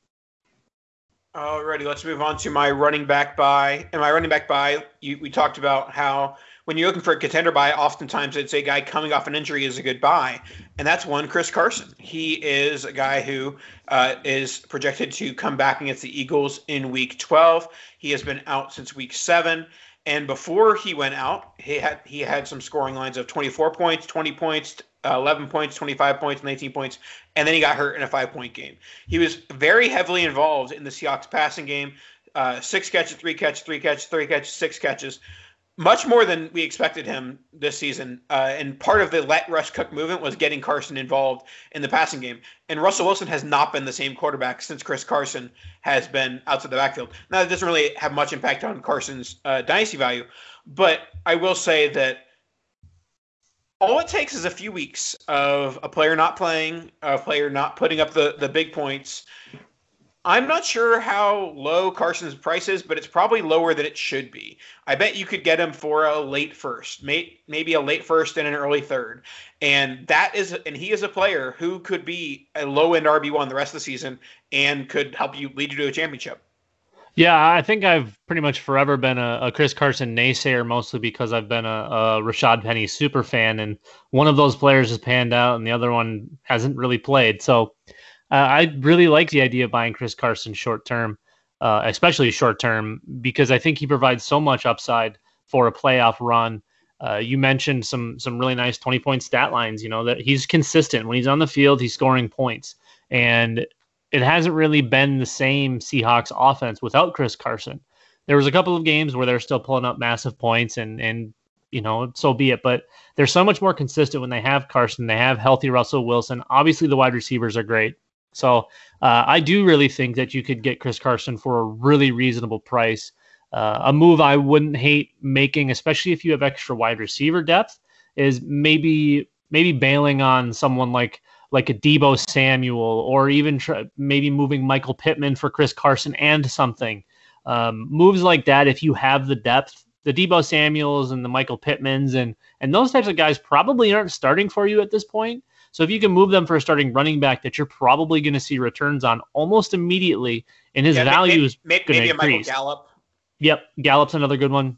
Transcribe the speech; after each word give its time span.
Alrighty, 1.35 1.83
let's 1.83 2.05
move 2.05 2.21
on 2.21 2.37
to 2.37 2.49
my 2.49 2.71
running 2.71 3.05
back 3.05 3.35
buy. 3.35 3.89
And 3.91 3.99
my 3.99 4.09
running 4.09 4.29
back 4.29 4.47
buy, 4.47 4.85
you, 5.01 5.17
we 5.19 5.29
talked 5.29 5.57
about 5.57 5.91
how 5.91 6.37
when 6.65 6.77
you're 6.77 6.87
looking 6.87 7.01
for 7.01 7.13
a 7.13 7.19
contender 7.19 7.51
buy, 7.51 7.71
oftentimes 7.73 8.35
it's 8.35 8.53
a 8.53 8.61
guy 8.61 8.81
coming 8.81 9.13
off 9.13 9.27
an 9.27 9.35
injury 9.35 9.65
is 9.65 9.77
a 9.77 9.83
good 9.83 10.01
buy, 10.01 10.41
and 10.77 10.87
that's 10.87 11.05
one 11.05 11.27
Chris 11.27 11.51
Carson. 11.51 11.93
He 11.99 12.33
is 12.43 12.85
a 12.85 12.91
guy 12.91 13.21
who 13.21 13.55
uh, 13.87 14.15
is 14.23 14.59
projected 14.59 15.11
to 15.13 15.33
come 15.33 15.57
back 15.57 15.79
against 15.81 16.01
the 16.01 16.19
Eagles 16.19 16.61
in 16.67 16.89
Week 16.89 17.17
12. 17.19 17.67
He 17.99 18.11
has 18.11 18.23
been 18.23 18.41
out 18.47 18.73
since 18.73 18.95
Week 18.95 19.13
seven. 19.13 19.65
And 20.07 20.27
before 20.27 20.75
he 20.75 20.93
went 20.93 21.15
out, 21.15 21.53
he 21.57 21.79
had 21.79 21.99
he 22.05 22.19
had 22.19 22.47
some 22.47 22.61
scoring 22.61 22.93
lines 22.93 23.17
of 23.17 23.25
24 23.25 23.71
points, 23.71 24.05
20 24.05 24.31
points, 24.33 24.75
uh, 25.03 25.15
11 25.15 25.47
points, 25.47 25.75
25 25.75 26.19
points, 26.19 26.43
19 26.43 26.71
points, 26.71 26.99
and 27.35 27.47
then 27.47 27.55
he 27.55 27.59
got 27.59 27.75
hurt 27.75 27.95
in 27.95 28.03
a 28.03 28.07
five 28.07 28.31
point 28.31 28.53
game. 28.53 28.77
He 29.07 29.17
was 29.17 29.35
very 29.51 29.87
heavily 29.87 30.23
involved 30.23 30.73
in 30.73 30.83
the 30.83 30.91
Seahawks 30.91 31.29
passing 31.29 31.65
game. 31.65 31.93
Uh, 32.35 32.59
six 32.59 32.87
catches, 32.89 33.17
three 33.17 33.33
catches, 33.33 33.61
three 33.61 33.79
catches, 33.79 34.05
three 34.05 34.27
catches, 34.27 34.53
six 34.53 34.77
catches 34.77 35.19
much 35.77 36.07
more 36.07 36.23
than 36.23 36.49
we 36.53 36.61
expected 36.61 37.05
him 37.05 37.37
this 37.51 37.77
season. 37.77 38.21
Uh, 38.29 38.53
and 38.57 38.79
part 38.79 39.01
of 39.01 39.11
the 39.11 39.21
let 39.21 39.49
Russ 39.49 39.69
cook 39.69 39.91
movement 39.91 40.21
was 40.21 40.35
getting 40.35 40.61
Carson 40.61 40.95
involved 40.95 41.47
in 41.73 41.81
the 41.81 41.89
passing 41.89 42.21
game. 42.21 42.39
And 42.69 42.81
Russell 42.81 43.05
Wilson 43.05 43.27
has 43.27 43.43
not 43.43 43.73
been 43.73 43.83
the 43.83 43.91
same 43.91 44.15
quarterback 44.15 44.61
since 44.61 44.81
Chris 44.81 45.03
Carson 45.03 45.51
has 45.81 46.07
been 46.07 46.41
outside 46.47 46.71
the 46.71 46.77
backfield. 46.77 47.09
Now, 47.29 47.39
that 47.39 47.49
doesn't 47.49 47.67
really 47.67 47.93
have 47.95 48.13
much 48.13 48.31
impact 48.31 48.63
on 48.63 48.81
Carson's 48.81 49.37
uh, 49.43 49.61
dynasty 49.63 49.97
value, 49.97 50.23
but 50.65 51.01
I 51.25 51.35
will 51.35 51.55
say 51.55 51.89
that 51.89 52.19
all 53.81 53.99
it 53.99 54.07
takes 54.07 54.33
is 54.33 54.45
a 54.45 54.49
few 54.49 54.71
weeks 54.71 55.13
of 55.27 55.77
a 55.83 55.89
player 55.89 56.15
not 56.15 56.37
playing, 56.37 56.91
a 57.01 57.17
player 57.17 57.49
not 57.49 57.75
putting 57.75 57.99
up 57.99 58.11
the, 58.11 58.35
the 58.39 58.47
big 58.47 58.71
points, 58.71 59.25
I'm 60.27 60.47
not 60.47 60.65
sure 60.65 60.99
how 60.99 61.53
low 61.55 61.91
Carson's 61.91 62.33
price 62.33 62.67
is, 62.67 62.81
but 62.81 62.97
it's 62.97 63.05
probably 63.05 63.43
lower 63.43 63.75
than 63.75 63.85
it 63.85 63.95
should 63.95 64.31
be. 64.31 64.57
I 64.87 64.95
bet 64.95 65.15
you 65.15 65.23
could 65.23 65.43
get 65.43 65.59
him 65.59 65.71
for 65.71 66.07
a 66.07 66.19
late 66.19 66.55
first, 66.55 67.03
may, 67.03 67.39
maybe 67.47 67.73
a 67.73 67.79
late 67.79 68.03
first 68.03 68.35
and 68.37 68.47
an 68.47 68.55
early 68.55 68.81
third. 68.81 69.21
And 69.61 70.07
that 70.07 70.33
is, 70.33 70.57
and 70.65 70.75
he 70.75 70.91
is 70.91 71.03
a 71.03 71.07
player 71.07 71.53
who 71.59 71.77
could 71.77 72.05
be 72.05 72.49
a 72.55 72.65
low 72.65 72.95
end 72.95 73.05
RB1 73.05 73.49
the 73.49 73.55
rest 73.55 73.75
of 73.75 73.77
the 73.77 73.81
season 73.81 74.19
and 74.51 74.89
could 74.89 75.13
help 75.13 75.39
you 75.39 75.51
lead 75.53 75.71
you 75.71 75.77
to 75.77 75.87
a 75.89 75.91
championship. 75.91 76.41
Yeah, 77.13 77.51
I 77.51 77.61
think 77.61 77.83
I've 77.83 78.17
pretty 78.25 78.41
much 78.41 78.61
forever 78.61 78.97
been 78.97 79.19
a, 79.19 79.39
a 79.43 79.51
Chris 79.51 79.75
Carson 79.75 80.15
naysayer, 80.15 80.65
mostly 80.65 80.99
because 80.99 81.33
I've 81.33 81.47
been 81.47 81.65
a, 81.65 81.69
a 81.69 82.21
Rashad 82.21 82.63
Penny 82.63 82.87
super 82.87 83.23
fan, 83.23 83.59
and 83.59 83.77
one 84.09 84.27
of 84.27 84.35
those 84.35 84.55
players 84.55 84.89
has 84.89 84.97
panned 84.97 85.33
out, 85.33 85.55
and 85.55 85.65
the 85.65 85.71
other 85.71 85.91
one 85.91 86.37
hasn't 86.43 86.75
really 86.75 86.97
played. 86.97 87.41
So 87.41 87.73
uh, 88.31 88.35
I 88.35 88.75
really 88.79 89.07
like 89.07 89.29
the 89.29 89.41
idea 89.41 89.65
of 89.65 89.71
buying 89.71 89.93
Chris 89.93 90.15
Carson 90.15 90.53
short 90.53 90.85
term, 90.85 91.17
uh, 91.61 91.81
especially 91.85 92.31
short 92.31 92.59
term, 92.59 93.01
because 93.21 93.51
I 93.51 93.59
think 93.59 93.77
he 93.77 93.87
provides 93.87 94.23
so 94.23 94.41
much 94.41 94.65
upside 94.65 95.17
for 95.45 95.67
a 95.67 95.71
playoff 95.71 96.15
run. 96.19 96.61
Uh, 96.99 97.17
you 97.17 97.37
mentioned 97.37 97.85
some 97.85 98.17
some 98.19 98.39
really 98.39 98.55
nice 98.55 98.77
20 98.77 98.99
point 98.99 99.21
stat 99.21 99.51
lines. 99.51 99.83
You 99.83 99.89
know 99.89 100.03
that 100.05 100.21
he's 100.21 100.45
consistent 100.45 101.07
when 101.07 101.17
he's 101.17 101.27
on 101.27 101.39
the 101.39 101.47
field, 101.47 101.81
he's 101.81 101.93
scoring 101.93 102.29
points, 102.29 102.75
and 103.11 103.65
it 104.11 104.21
hasn't 104.21 104.55
really 104.55 104.81
been 104.81 105.19
the 105.19 105.25
same 105.25 105.79
Seahawks 105.79 106.31
offense 106.35 106.81
without 106.81 107.13
Chris 107.13 107.35
Carson. 107.35 107.81
There 108.27 108.37
was 108.37 108.47
a 108.47 108.51
couple 108.51 108.75
of 108.75 108.85
games 108.85 109.15
where 109.15 109.25
they're 109.25 109.39
still 109.39 109.59
pulling 109.59 109.85
up 109.85 109.99
massive 109.99 110.37
points, 110.39 110.77
and 110.77 110.99
and 110.99 111.33
you 111.69 111.81
know 111.81 112.11
so 112.15 112.33
be 112.33 112.51
it. 112.51 112.61
But 112.63 112.83
they're 113.15 113.27
so 113.27 113.43
much 113.43 113.61
more 113.61 113.73
consistent 113.73 114.21
when 114.21 114.29
they 114.29 114.41
have 114.41 114.67
Carson. 114.69 115.05
They 115.05 115.17
have 115.17 115.37
healthy 115.37 115.69
Russell 115.69 116.07
Wilson. 116.07 116.41
Obviously, 116.49 116.87
the 116.87 116.97
wide 116.97 117.13
receivers 117.13 117.55
are 117.55 117.63
great. 117.63 117.95
So 118.35 118.67
uh, 119.01 119.23
I 119.25 119.39
do 119.39 119.65
really 119.65 119.87
think 119.87 120.15
that 120.17 120.33
you 120.33 120.43
could 120.43 120.61
get 120.61 120.81
Chris 120.81 120.99
Carson 120.99 121.37
for 121.37 121.59
a 121.59 121.63
really 121.63 122.11
reasonable 122.11 122.59
price. 122.59 123.13
Uh, 123.53 123.79
a 123.83 123.93
move 123.93 124.19
I 124.19 124.35
wouldn't 124.35 124.75
hate 124.75 125.11
making, 125.21 125.71
especially 125.71 126.11
if 126.11 126.25
you 126.25 126.31
have 126.33 126.43
extra 126.43 126.75
wide 126.75 126.99
receiver 126.99 127.41
depth, 127.41 127.79
is 128.17 128.41
maybe 128.41 129.29
maybe 129.51 129.71
bailing 129.71 130.21
on 130.21 130.51
someone 130.51 130.91
like 130.91 131.21
like 131.51 131.69
a 131.69 131.73
Deebo 131.73 132.21
Samuel, 132.29 133.05
or 133.07 133.29
even 133.29 133.57
tr- 133.57 133.83
maybe 133.97 134.29
moving 134.29 134.67
Michael 134.67 134.93
Pittman 134.93 135.37
for 135.37 135.49
Chris 135.49 135.71
Carson 135.71 136.13
and 136.15 136.49
something. 136.51 137.03
Um, 137.45 137.87
moves 137.89 138.21
like 138.21 138.43
that, 138.45 138.67
if 138.67 138.83
you 138.83 138.93
have 138.95 139.27
the 139.27 139.35
depth, 139.35 139.85
the 140.03 140.13
Deebo 140.13 140.43
Samuels 140.43 141.11
and 141.11 141.23
the 141.23 141.29
Michael 141.29 141.57
Pittmans 141.57 142.15
and 142.15 142.35
and 142.59 142.73
those 142.73 142.91
types 142.91 143.07
of 143.07 143.15
guys 143.15 143.39
probably 143.39 143.93
aren't 143.93 144.11
starting 144.11 144.49
for 144.49 144.67
you 144.67 144.81
at 144.81 144.91
this 144.91 145.05
point. 145.05 145.41
So 145.75 145.83
if 145.83 145.89
you 145.89 145.99
can 145.99 146.13
move 146.13 146.29
them 146.31 146.45
for 146.45 146.55
a 146.55 146.61
starting 146.61 146.93
running 146.93 147.19
back 147.19 147.43
that 147.43 147.57
you're 147.57 147.67
probably 147.67 148.21
going 148.21 148.33
to 148.33 148.39
see 148.39 148.59
returns 148.59 149.03
on 149.03 149.19
almost 149.33 149.73
immediately, 149.73 150.45
and 150.73 150.85
his 150.85 150.95
yeah, 150.95 151.03
value 151.03 151.43
is 151.43 151.57
going 151.65 151.81
to 151.85 152.09
increase. 152.11 152.47
Gallup. 152.47 152.87
Yep, 153.39 153.61
Gallup's 153.81 154.13
another 154.13 154.37
good 154.37 154.51
one. 154.51 154.77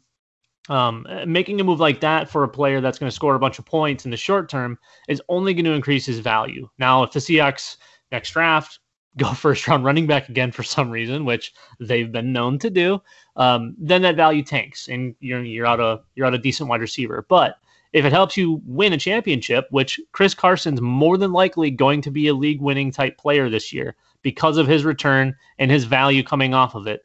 Um, 0.68 1.06
making 1.24 1.60
a 1.60 1.64
move 1.64 1.78
like 1.78 2.00
that 2.00 2.28
for 2.28 2.42
a 2.42 2.48
player 2.48 2.80
that's 2.80 2.98
going 2.98 3.08
to 3.08 3.14
score 3.14 3.36
a 3.36 3.38
bunch 3.38 3.60
of 3.60 3.64
points 3.64 4.06
in 4.06 4.10
the 4.10 4.16
short 4.16 4.48
term 4.48 4.76
is 5.06 5.22
only 5.28 5.54
going 5.54 5.66
to 5.66 5.72
increase 5.72 6.04
his 6.04 6.18
value. 6.18 6.68
Now, 6.80 7.04
if 7.04 7.12
the 7.12 7.20
Seahawks 7.20 7.76
next 8.10 8.32
draft 8.32 8.80
go 9.16 9.32
first 9.34 9.68
round 9.68 9.84
running 9.84 10.08
back 10.08 10.28
again 10.28 10.50
for 10.50 10.64
some 10.64 10.90
reason, 10.90 11.24
which 11.24 11.54
they've 11.78 12.10
been 12.10 12.32
known 12.32 12.58
to 12.58 12.70
do, 12.70 13.00
um, 13.36 13.76
then 13.78 14.02
that 14.02 14.16
value 14.16 14.42
tanks 14.42 14.88
and 14.88 15.14
you're 15.20 15.44
you're 15.44 15.64
out 15.64 15.78
a 15.78 16.00
you're 16.16 16.26
out 16.26 16.34
a 16.34 16.38
decent 16.38 16.68
wide 16.68 16.80
receiver. 16.80 17.24
But 17.28 17.54
if 17.92 18.04
it 18.04 18.12
helps 18.12 18.36
you 18.36 18.60
win 18.66 18.92
a 18.92 18.98
championship, 18.98 19.66
which 19.70 20.00
Chris 20.12 20.34
Carson's 20.34 20.80
more 20.80 21.16
than 21.16 21.32
likely 21.32 21.70
going 21.70 22.02
to 22.02 22.10
be 22.10 22.28
a 22.28 22.34
league 22.34 22.60
winning 22.60 22.90
type 22.90 23.16
player 23.18 23.48
this 23.48 23.72
year 23.72 23.96
because 24.22 24.58
of 24.58 24.66
his 24.66 24.84
return 24.84 25.34
and 25.58 25.70
his 25.70 25.84
value 25.84 26.22
coming 26.22 26.54
off 26.54 26.74
of 26.74 26.86
it, 26.86 27.02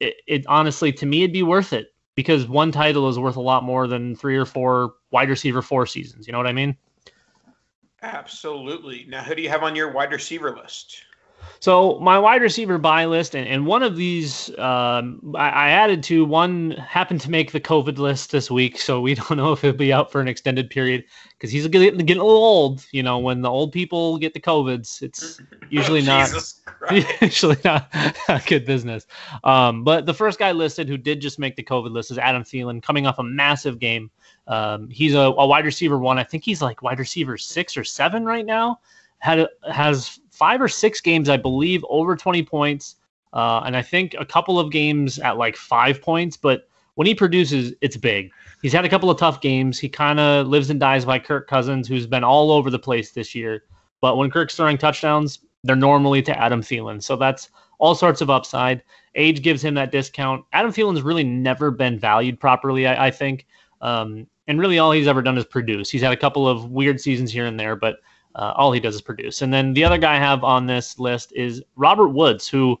it, 0.00 0.16
it 0.26 0.46
honestly, 0.46 0.92
to 0.92 1.06
me, 1.06 1.22
it'd 1.22 1.32
be 1.32 1.42
worth 1.42 1.72
it 1.72 1.94
because 2.14 2.48
one 2.48 2.72
title 2.72 3.08
is 3.08 3.18
worth 3.18 3.36
a 3.36 3.40
lot 3.40 3.62
more 3.62 3.86
than 3.86 4.16
three 4.16 4.36
or 4.36 4.46
four 4.46 4.94
wide 5.10 5.28
receiver 5.28 5.62
four 5.62 5.86
seasons. 5.86 6.26
You 6.26 6.32
know 6.32 6.38
what 6.38 6.46
I 6.46 6.52
mean? 6.52 6.76
Absolutely. 8.02 9.06
Now, 9.08 9.22
who 9.22 9.34
do 9.34 9.42
you 9.42 9.48
have 9.48 9.62
on 9.62 9.76
your 9.76 9.92
wide 9.92 10.12
receiver 10.12 10.56
list? 10.56 11.02
So 11.60 11.98
my 12.00 12.18
wide 12.18 12.42
receiver 12.42 12.78
buy 12.78 13.06
list, 13.06 13.34
and, 13.34 13.48
and 13.48 13.66
one 13.66 13.82
of 13.82 13.96
these 13.96 14.50
um, 14.58 15.34
I, 15.34 15.48
I, 15.48 15.68
added 15.70 16.02
to 16.04 16.24
one 16.24 16.72
happened 16.72 17.20
to 17.22 17.30
make 17.30 17.52
the 17.52 17.60
COVID 17.60 17.98
list 17.98 18.30
this 18.30 18.50
week, 18.50 18.78
so 18.78 19.00
we 19.00 19.14
don't 19.16 19.36
know 19.36 19.52
if 19.52 19.62
he'll 19.62 19.72
be 19.72 19.92
out 19.92 20.12
for 20.12 20.20
an 20.20 20.28
extended 20.28 20.70
period 20.70 21.04
because 21.30 21.50
he's 21.50 21.66
getting, 21.68 21.96
getting 21.98 22.20
a 22.20 22.24
little 22.24 22.44
old. 22.44 22.86
You 22.92 23.02
know, 23.02 23.18
when 23.18 23.42
the 23.42 23.50
old 23.50 23.72
people 23.72 24.18
get 24.18 24.34
the 24.34 24.40
COVIDs, 24.40 25.02
it's 25.02 25.40
usually 25.70 26.02
not 26.02 26.30
usually 27.20 27.58
not 27.64 27.90
good 28.46 28.64
business. 28.64 29.06
Um, 29.44 29.84
but 29.84 30.06
the 30.06 30.14
first 30.14 30.38
guy 30.38 30.52
listed 30.52 30.88
who 30.88 30.96
did 30.96 31.20
just 31.20 31.38
make 31.38 31.56
the 31.56 31.64
COVID 31.64 31.90
list 31.90 32.10
is 32.10 32.18
Adam 32.18 32.42
Thielen, 32.42 32.82
coming 32.82 33.06
off 33.06 33.18
a 33.18 33.24
massive 33.24 33.78
game. 33.78 34.10
Um, 34.46 34.88
he's 34.90 35.14
a, 35.14 35.20
a 35.20 35.46
wide 35.46 35.64
receiver 35.64 35.98
one. 35.98 36.18
I 36.18 36.24
think 36.24 36.44
he's 36.44 36.62
like 36.62 36.82
wide 36.82 36.98
receiver 36.98 37.36
six 37.38 37.76
or 37.76 37.84
seven 37.84 38.24
right 38.24 38.46
now 38.46 38.80
had 39.18 39.48
has 39.72 40.20
five 40.36 40.60
or 40.60 40.68
six 40.68 41.00
games, 41.00 41.30
I 41.30 41.38
believe, 41.38 41.82
over 41.88 42.14
20 42.14 42.42
points. 42.42 42.96
Uh, 43.32 43.62
and 43.64 43.74
I 43.74 43.82
think 43.82 44.14
a 44.18 44.24
couple 44.24 44.58
of 44.58 44.70
games 44.70 45.18
at 45.18 45.38
like 45.38 45.56
five 45.56 46.02
points. 46.02 46.36
But 46.36 46.68
when 46.94 47.06
he 47.06 47.14
produces, 47.14 47.72
it's 47.80 47.96
big. 47.96 48.30
He's 48.60 48.72
had 48.72 48.84
a 48.84 48.88
couple 48.88 49.10
of 49.10 49.18
tough 49.18 49.40
games. 49.40 49.78
He 49.78 49.88
kind 49.88 50.20
of 50.20 50.46
lives 50.46 50.68
and 50.68 50.78
dies 50.78 51.06
by 51.06 51.18
Kirk 51.18 51.48
Cousins, 51.48 51.88
who's 51.88 52.06
been 52.06 52.24
all 52.24 52.52
over 52.52 52.70
the 52.70 52.78
place 52.78 53.12
this 53.12 53.34
year. 53.34 53.64
But 54.02 54.18
when 54.18 54.30
Kirk's 54.30 54.54
throwing 54.54 54.76
touchdowns, 54.76 55.38
they're 55.64 55.74
normally 55.74 56.20
to 56.22 56.38
Adam 56.38 56.60
Thielen. 56.60 57.02
So 57.02 57.16
that's 57.16 57.48
all 57.78 57.94
sorts 57.94 58.20
of 58.20 58.28
upside. 58.28 58.82
Age 59.14 59.42
gives 59.42 59.64
him 59.64 59.74
that 59.74 59.90
discount. 59.90 60.44
Adam 60.52 60.70
Thielen's 60.70 61.02
really 61.02 61.24
never 61.24 61.70
been 61.70 61.98
valued 61.98 62.38
properly, 62.38 62.86
I, 62.86 63.06
I 63.06 63.10
think. 63.10 63.46
Um, 63.80 64.26
and 64.48 64.60
really, 64.60 64.78
all 64.78 64.92
he's 64.92 65.08
ever 65.08 65.22
done 65.22 65.38
is 65.38 65.44
produce. 65.44 65.90
He's 65.90 66.02
had 66.02 66.12
a 66.12 66.16
couple 66.16 66.46
of 66.46 66.70
weird 66.70 67.00
seasons 67.00 67.32
here 67.32 67.46
and 67.46 67.58
there, 67.58 67.74
but 67.74 68.00
uh, 68.36 68.52
all 68.54 68.70
he 68.70 68.80
does 68.80 68.94
is 68.94 69.00
produce. 69.00 69.42
And 69.42 69.52
then 69.52 69.72
the 69.72 69.84
other 69.84 69.98
guy 69.98 70.14
I 70.14 70.18
have 70.18 70.44
on 70.44 70.66
this 70.66 70.98
list 70.98 71.32
is 71.34 71.62
Robert 71.74 72.08
Woods, 72.08 72.46
who 72.46 72.78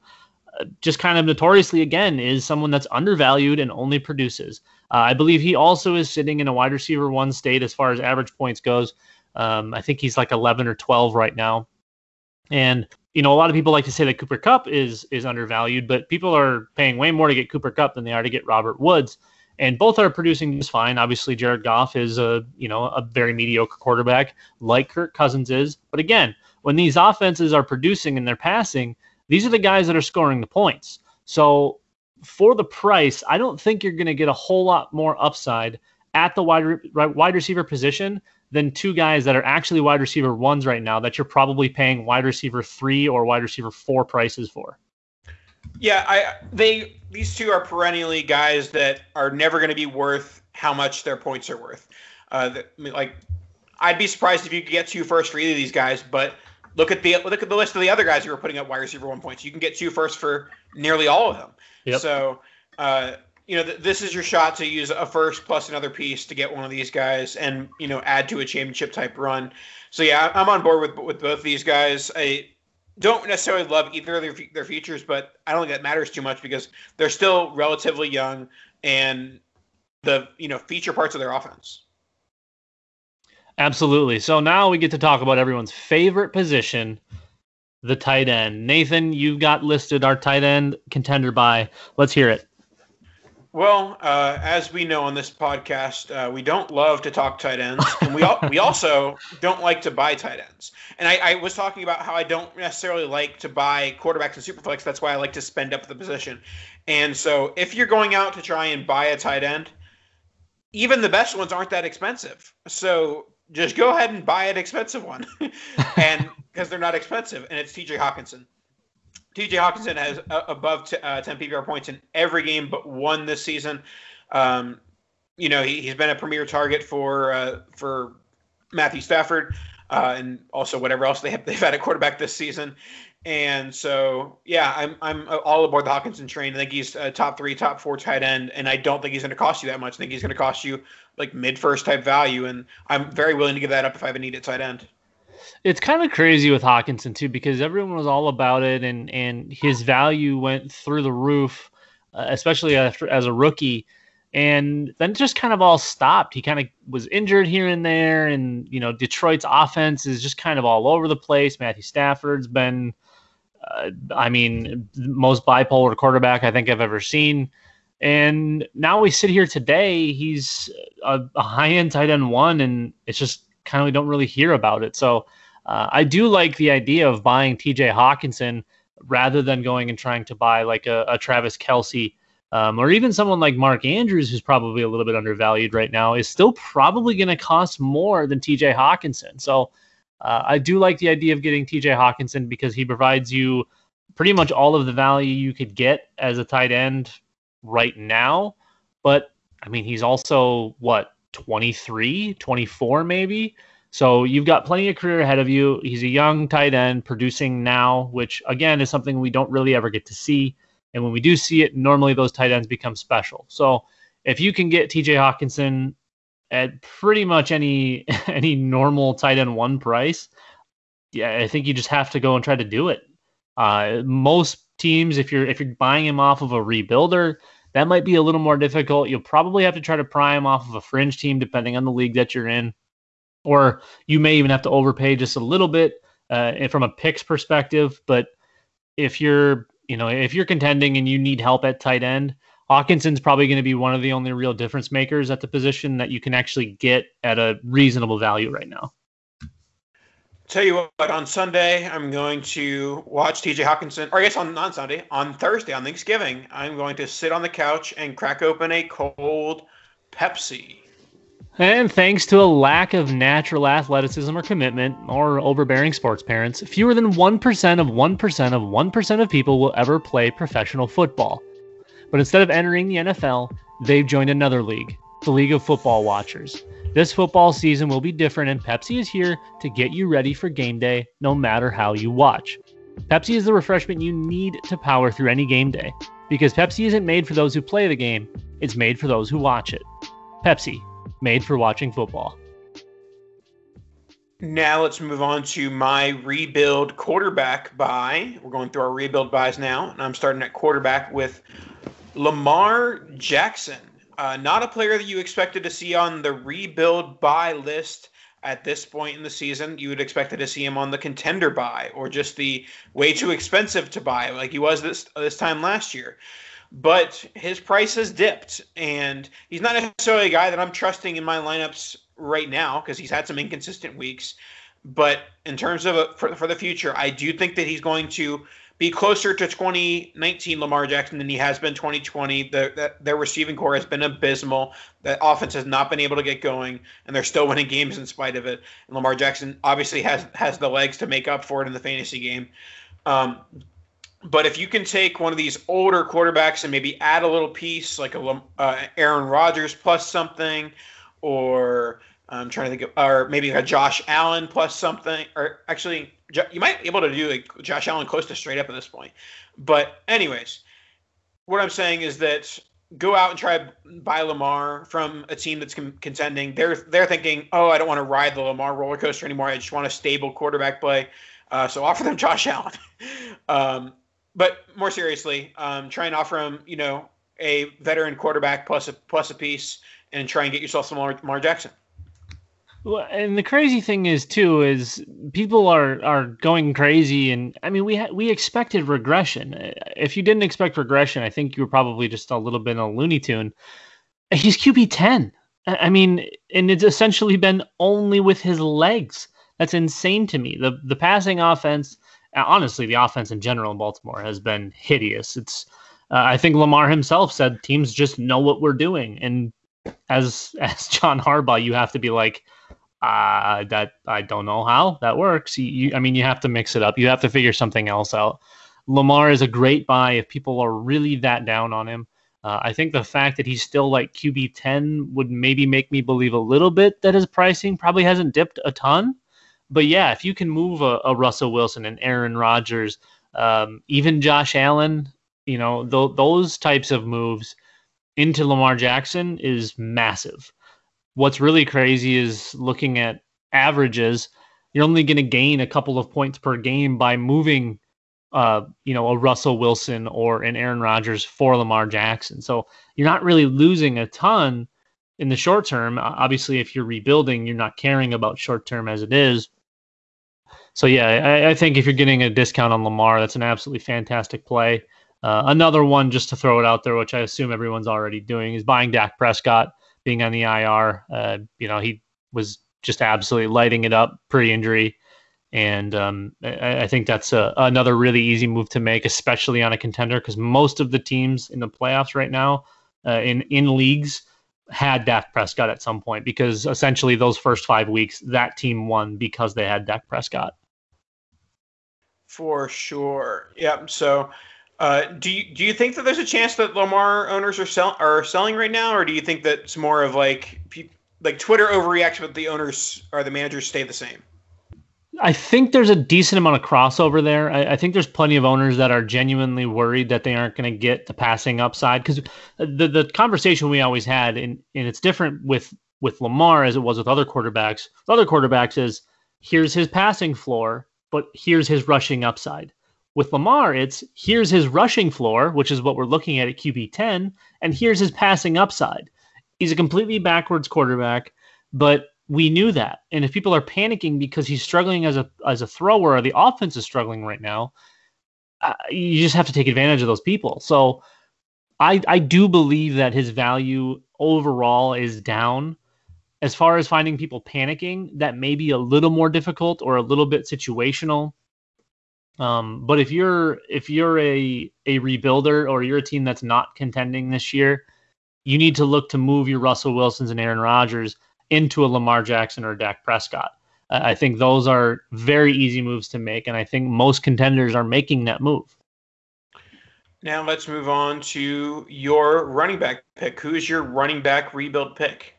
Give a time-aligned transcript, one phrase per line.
[0.60, 4.60] uh, just kind of notoriously, again, is someone that's undervalued and only produces.
[4.92, 7.90] Uh, I believe he also is sitting in a wide receiver one state as far
[7.90, 8.94] as average points goes.
[9.34, 11.66] Um, I think he's like 11 or 12 right now.
[12.50, 15.24] And you know, a lot of people like to say that Cooper Kupp is is
[15.24, 18.28] undervalued, but people are paying way more to get Cooper Kupp than they are to
[18.28, 19.16] get Robert Woods
[19.58, 20.98] and both are producing just fine.
[20.98, 25.78] Obviously, Jared Goff is a you know a very mediocre quarterback, like Kirk Cousins is.
[25.90, 28.96] But again, when these offenses are producing and they're passing,
[29.28, 31.00] these are the guys that are scoring the points.
[31.24, 31.80] So
[32.24, 35.78] for the price, I don't think you're going to get a whole lot more upside
[36.14, 38.20] at the wide wide receiver position
[38.52, 42.06] than two guys that are actually wide receiver ones right now that you're probably paying
[42.06, 44.78] wide receiver three or wide receiver four prices for.
[45.78, 50.42] Yeah, I they these two are perennially guys that are never going to be worth
[50.52, 51.88] how much their points are worth.
[52.32, 53.14] Uh, the, I mean, like
[53.80, 56.34] I'd be surprised if you could get two first for either of these guys, but
[56.76, 58.68] look at the look at the list of the other guys who are putting up
[58.68, 59.44] wide receiver one points.
[59.44, 61.50] You can get two first for nearly all of them.
[61.84, 62.00] Yep.
[62.00, 62.40] So
[62.78, 66.26] uh, you know, th- this is your shot to use a first plus another piece
[66.26, 69.52] to get one of these guys and, you know, add to a championship type run.
[69.90, 72.10] So, yeah, I'm on board with, with both these guys.
[72.16, 72.48] I
[72.98, 76.22] don't necessarily love either of their, their features, but I don't think that matters too
[76.22, 78.48] much because they're still relatively young
[78.82, 79.38] and
[80.02, 81.82] the, you know, feature parts of their offense.
[83.58, 84.18] Absolutely.
[84.18, 87.00] So now we get to talk about everyone's favorite position,
[87.82, 88.66] the tight end.
[88.66, 91.68] Nathan, you've got listed our tight end contender buy.
[91.96, 92.46] Let's hear it.
[93.56, 97.58] Well, uh, as we know on this podcast, uh, we don't love to talk tight
[97.58, 100.72] ends, and we al- we also don't like to buy tight ends.
[100.98, 104.42] And I, I, was talking about how I don't necessarily like to buy quarterbacks in
[104.42, 104.82] superflex.
[104.82, 106.42] That's why I like to spend up the position.
[106.86, 109.70] And so, if you're going out to try and buy a tight end,
[110.74, 112.52] even the best ones aren't that expensive.
[112.68, 115.24] So just go ahead and buy an expensive one,
[115.96, 117.96] and because they're not expensive, and it's T.J.
[117.96, 118.44] Hockenson.
[119.36, 123.26] TJ Hockenson has uh, above t- uh, 10 PPR points in every game but one
[123.26, 123.82] this season.
[124.32, 124.80] Um,
[125.36, 128.14] you know, he, has been a premier target for uh, for
[128.72, 129.54] Matthew Stafford
[129.90, 132.74] uh, and also whatever else they have they've had a quarterback this season.
[133.26, 136.54] And so, yeah, I'm I'm all aboard the Hockenson train.
[136.54, 139.22] I think he's a top three, top four tight end, and I don't think he's
[139.22, 139.94] going to cost you that much.
[139.94, 140.82] I think he's going to cost you
[141.18, 144.06] like mid first type value, and I'm very willing to give that up if I
[144.06, 144.88] have a need at tight end
[145.64, 149.52] it's kind of crazy with Hockenson too because everyone was all about it and and
[149.52, 151.70] his value went through the roof,
[152.14, 153.86] uh, especially after as a rookie,
[154.32, 156.34] and then just kind of all stopped.
[156.34, 160.36] He kind of was injured here and there, and you know Detroit's offense is just
[160.36, 161.58] kind of all over the place.
[161.58, 162.92] Matthew Stafford's been,
[163.66, 167.50] uh, I mean, most bipolar quarterback I think I've ever seen.
[168.00, 170.12] And now we sit here today.
[170.12, 170.68] He's
[171.02, 174.52] a, a high end tight end one, and it's just kind of don't really hear
[174.52, 174.96] about it.
[174.96, 175.26] So
[175.66, 178.64] uh, I do like the idea of buying TJ Hockenson
[179.02, 182.14] rather than going and trying to buy like a, a Travis Kelce.
[182.52, 186.14] um, or even someone like Mark Andrews, who's probably a little bit undervalued right now,
[186.14, 189.40] is still probably going to cost more than TJ Hockenson.
[189.40, 189.70] So
[190.20, 193.66] uh, I do like the idea of getting TJ Hockenson because he provides you
[194.14, 197.10] pretty much all of the value you could get as a tight end
[197.62, 198.54] right now.
[199.02, 203.54] But I mean, he's also what 23, 24 maybe.
[203.90, 205.80] So you've got plenty of career ahead of you.
[205.82, 209.90] He's a young tight end producing now, which again is something we don't really ever
[209.90, 210.56] get to see.
[210.94, 213.44] And when we do see it, normally those tight ends become special.
[213.48, 213.84] So
[214.24, 215.94] if you can get TJ Hockenson
[216.50, 220.28] at pretty much any any normal tight end one price,
[221.12, 223.02] yeah, I think you just have to go and try to do it.
[223.58, 227.36] Uh, most teams, if you're if you're buying him off of a rebuilder,
[227.76, 229.10] that might be a little more difficult.
[229.10, 231.84] You'll probably have to try to pry him off of a fringe team, depending on
[231.84, 232.72] the league that you're in.
[233.44, 235.92] Or you may even have to overpay just a little bit
[236.30, 238.00] uh, from a picks perspective.
[238.06, 238.28] But
[238.96, 242.34] if you're, you know, if you're contending and you need help at tight end,
[242.70, 245.98] Hockenson's probably going to be one of the only real difference makers at the position
[245.98, 248.90] that you can actually get at a reasonable value right now.
[250.48, 254.54] Tell you what, on Sunday, I'm going to watch TJ Hockenson, or I guess on
[254.54, 258.42] non Sunday, on Thursday, on Thanksgiving, I'm going to sit on the couch and crack
[258.42, 259.66] open a cold
[260.12, 260.76] Pepsi.
[261.58, 266.94] And thanks to a lack of natural athleticism or commitment, or overbearing sports parents, fewer
[266.94, 271.42] than 1% of 1% of 1% of people will ever play professional football.
[272.12, 273.50] But instead of entering the NFL,
[273.82, 276.62] they've joined another league, the League of Football Watchers.
[276.96, 280.48] This football season will be different, and Pepsi is here to get you ready for
[280.48, 282.58] game day no matter how you watch.
[283.10, 285.92] Pepsi is the refreshment you need to power through any game day.
[286.30, 288.26] Because Pepsi isn't made for those who play the game,
[288.62, 289.82] it's made for those who watch it.
[290.42, 290.80] Pepsi,
[291.20, 292.38] made for watching football.
[294.40, 298.38] Now let's move on to my rebuild quarterback buy.
[298.42, 301.42] We're going through our rebuild buys now, and I'm starting at quarterback with
[302.14, 303.76] Lamar Jackson.
[304.18, 308.10] Uh, not a player that you expected to see on the rebuild buy list
[308.42, 309.76] at this point in the season.
[309.76, 313.30] You would expected to see him on the contender buy or just the way too
[313.30, 316.18] expensive to buy, like he was this this time last year.
[316.72, 321.24] But his price has dipped, and he's not necessarily a guy that I'm trusting in
[321.24, 324.34] my lineups right now because he's had some inconsistent weeks.
[324.86, 328.08] but in terms of a, for, for the future, I do think that he's going
[328.10, 328.46] to
[328.78, 332.50] be closer to 2019 Lamar Jackson than he has been 2020.
[332.50, 334.74] The, the, their receiving corps has been abysmal.
[335.02, 338.06] The offense has not been able to get going, and they're still winning games in
[338.06, 338.60] spite of it.
[338.88, 341.80] And Lamar Jackson obviously has has the legs to make up for it in the
[341.80, 342.48] fantasy game.
[343.06, 343.38] Um,
[344.24, 347.48] but if you can take one of these older quarterbacks and maybe add a little
[347.48, 350.70] piece like a uh, Aaron Rodgers plus something,
[351.22, 356.12] or I'm trying to think of, or maybe a Josh Allen plus something, or actually
[356.52, 358.88] you might be able to do like Josh Allen close to straight up at this
[358.88, 359.12] point.
[359.58, 360.60] But anyways,
[361.44, 362.58] what I'm saying is that
[362.98, 366.54] go out and try buy Lamar from a team that's con- contending.
[366.54, 369.48] They're they're thinking, oh, I don't want to ride the Lamar roller coaster anymore.
[369.48, 371.08] I just want a stable quarterback play.
[371.50, 372.72] Uh, so offer them Josh Allen.
[373.48, 373.92] um,
[374.34, 377.08] but more seriously, um, try and offer him, you know,
[377.40, 379.78] a veteran quarterback plus a plus a piece,
[380.12, 381.70] and try and get yourself some Lamar Jackson.
[382.86, 387.84] And the crazy thing is too is people are are going crazy, and I mean
[387.84, 389.72] we ha- we expected regression.
[389.96, 392.86] If you didn't expect regression, I think you were probably just a little bit a
[392.86, 393.52] Looney Tune.
[394.30, 395.32] He's QB ten.
[395.66, 399.26] I mean, and it's essentially been only with his legs.
[399.58, 400.56] That's insane to me.
[400.60, 401.96] The the passing offense,
[402.36, 405.36] honestly, the offense in general in Baltimore has been hideous.
[405.36, 405.66] It's
[406.12, 409.52] uh, I think Lamar himself said teams just know what we're doing, and
[410.08, 412.44] as as John Harbaugh, you have to be like
[413.06, 415.56] uh, that I don't know how that works.
[415.56, 416.98] You, you, I mean, you have to mix it up.
[416.98, 418.40] You have to figure something else out.
[418.88, 422.06] Lamar is a great buy if people are really that down on him.
[422.42, 426.00] Uh, I think the fact that he's still like QB 10 would maybe make me
[426.00, 429.14] believe a little bit that his pricing probably hasn't dipped a ton.
[429.70, 432.98] But yeah, if you can move a, a Russell Wilson and Aaron Rodgers,
[433.34, 435.08] um, even Josh Allen,
[435.44, 437.56] you know, th- those types of moves
[438.16, 440.52] into Lamar Jackson is massive
[441.16, 444.28] what's really crazy is looking at averages.
[444.72, 447.78] You're only going to gain a couple of points per game by moving,
[448.32, 452.42] uh, you know, a Russell Wilson or an Aaron Rodgers for Lamar Jackson.
[452.42, 454.68] So you're not really losing a ton
[455.18, 455.98] in the short term.
[455.98, 459.48] Obviously, if you're rebuilding, you're not caring about short term as it is.
[460.74, 463.78] So yeah, I, I, think if you're getting a discount on Lamar, that's an absolutely
[463.78, 464.82] fantastic play.
[465.22, 468.54] Uh, another one, just to throw it out there, which I assume everyone's already doing,
[468.54, 469.72] is buying Dak Prescott
[470.06, 471.04] being on the IR.
[471.12, 472.00] Uh, you know, he
[472.32, 474.96] was just absolutely lighting it up pre-injury,
[475.52, 479.72] and um, I, I, think that's a, another really easy move to make, especially on
[479.72, 482.64] a contender, because most of the teams in the playoffs right now,
[483.04, 484.22] uh, in in leagues,
[484.70, 489.16] had Dak Prescott at some point because essentially those first five weeks that team won
[489.16, 490.54] because they had Dak Prescott.
[492.28, 493.52] For sure.
[493.56, 493.90] Yep.
[493.90, 494.30] So
[494.78, 497.96] uh, do you do you think that there's a chance that Lamar owners are sell,
[497.98, 500.60] are selling right now, or do you think that it's more of like
[501.22, 504.22] like Twitter overreacts, but the owners or the managers stay the same?
[505.20, 507.50] I think there's a decent amount of crossover there.
[507.50, 510.70] I, I think there's plenty of owners that are genuinely worried that they aren't going
[510.70, 512.20] to get the passing upside because
[512.58, 516.80] the the conversation we always had, and and it's different with with Lamar as it
[516.80, 517.88] was with other quarterbacks.
[518.06, 519.00] With other quarterbacks is
[519.40, 522.72] here's his passing floor, but here's his rushing upside.
[523.16, 526.92] With Lamar, it's here's his rushing floor, which is what we're looking at at QB
[526.92, 529.08] 10, and here's his passing upside.
[529.58, 531.32] He's a completely backwards quarterback,
[531.72, 532.98] but we knew that.
[533.10, 536.34] And if people are panicking because he's struggling as a as a thrower or the
[536.36, 537.72] offense is struggling right now,
[538.60, 540.60] uh, you just have to take advantage of those people.
[540.60, 541.02] So
[541.80, 545.78] I I do believe that his value overall is down.
[546.42, 550.02] As far as finding people panicking, that may be a little more difficult or a
[550.02, 551.32] little bit situational.
[552.38, 556.74] Um, but if you're if you're a a rebuilder or you're a team that's not
[556.76, 557.84] contending this year,
[558.44, 561.16] you need to look to move your Russell Wilsons and Aaron Rodgers
[561.50, 563.52] into a Lamar Jackson or Dak Prescott.
[563.88, 567.84] I think those are very easy moves to make, and I think most contenders are
[567.84, 568.76] making that move.
[570.22, 573.38] Now let's move on to your running back pick.
[573.38, 575.36] Who's your running back rebuild pick?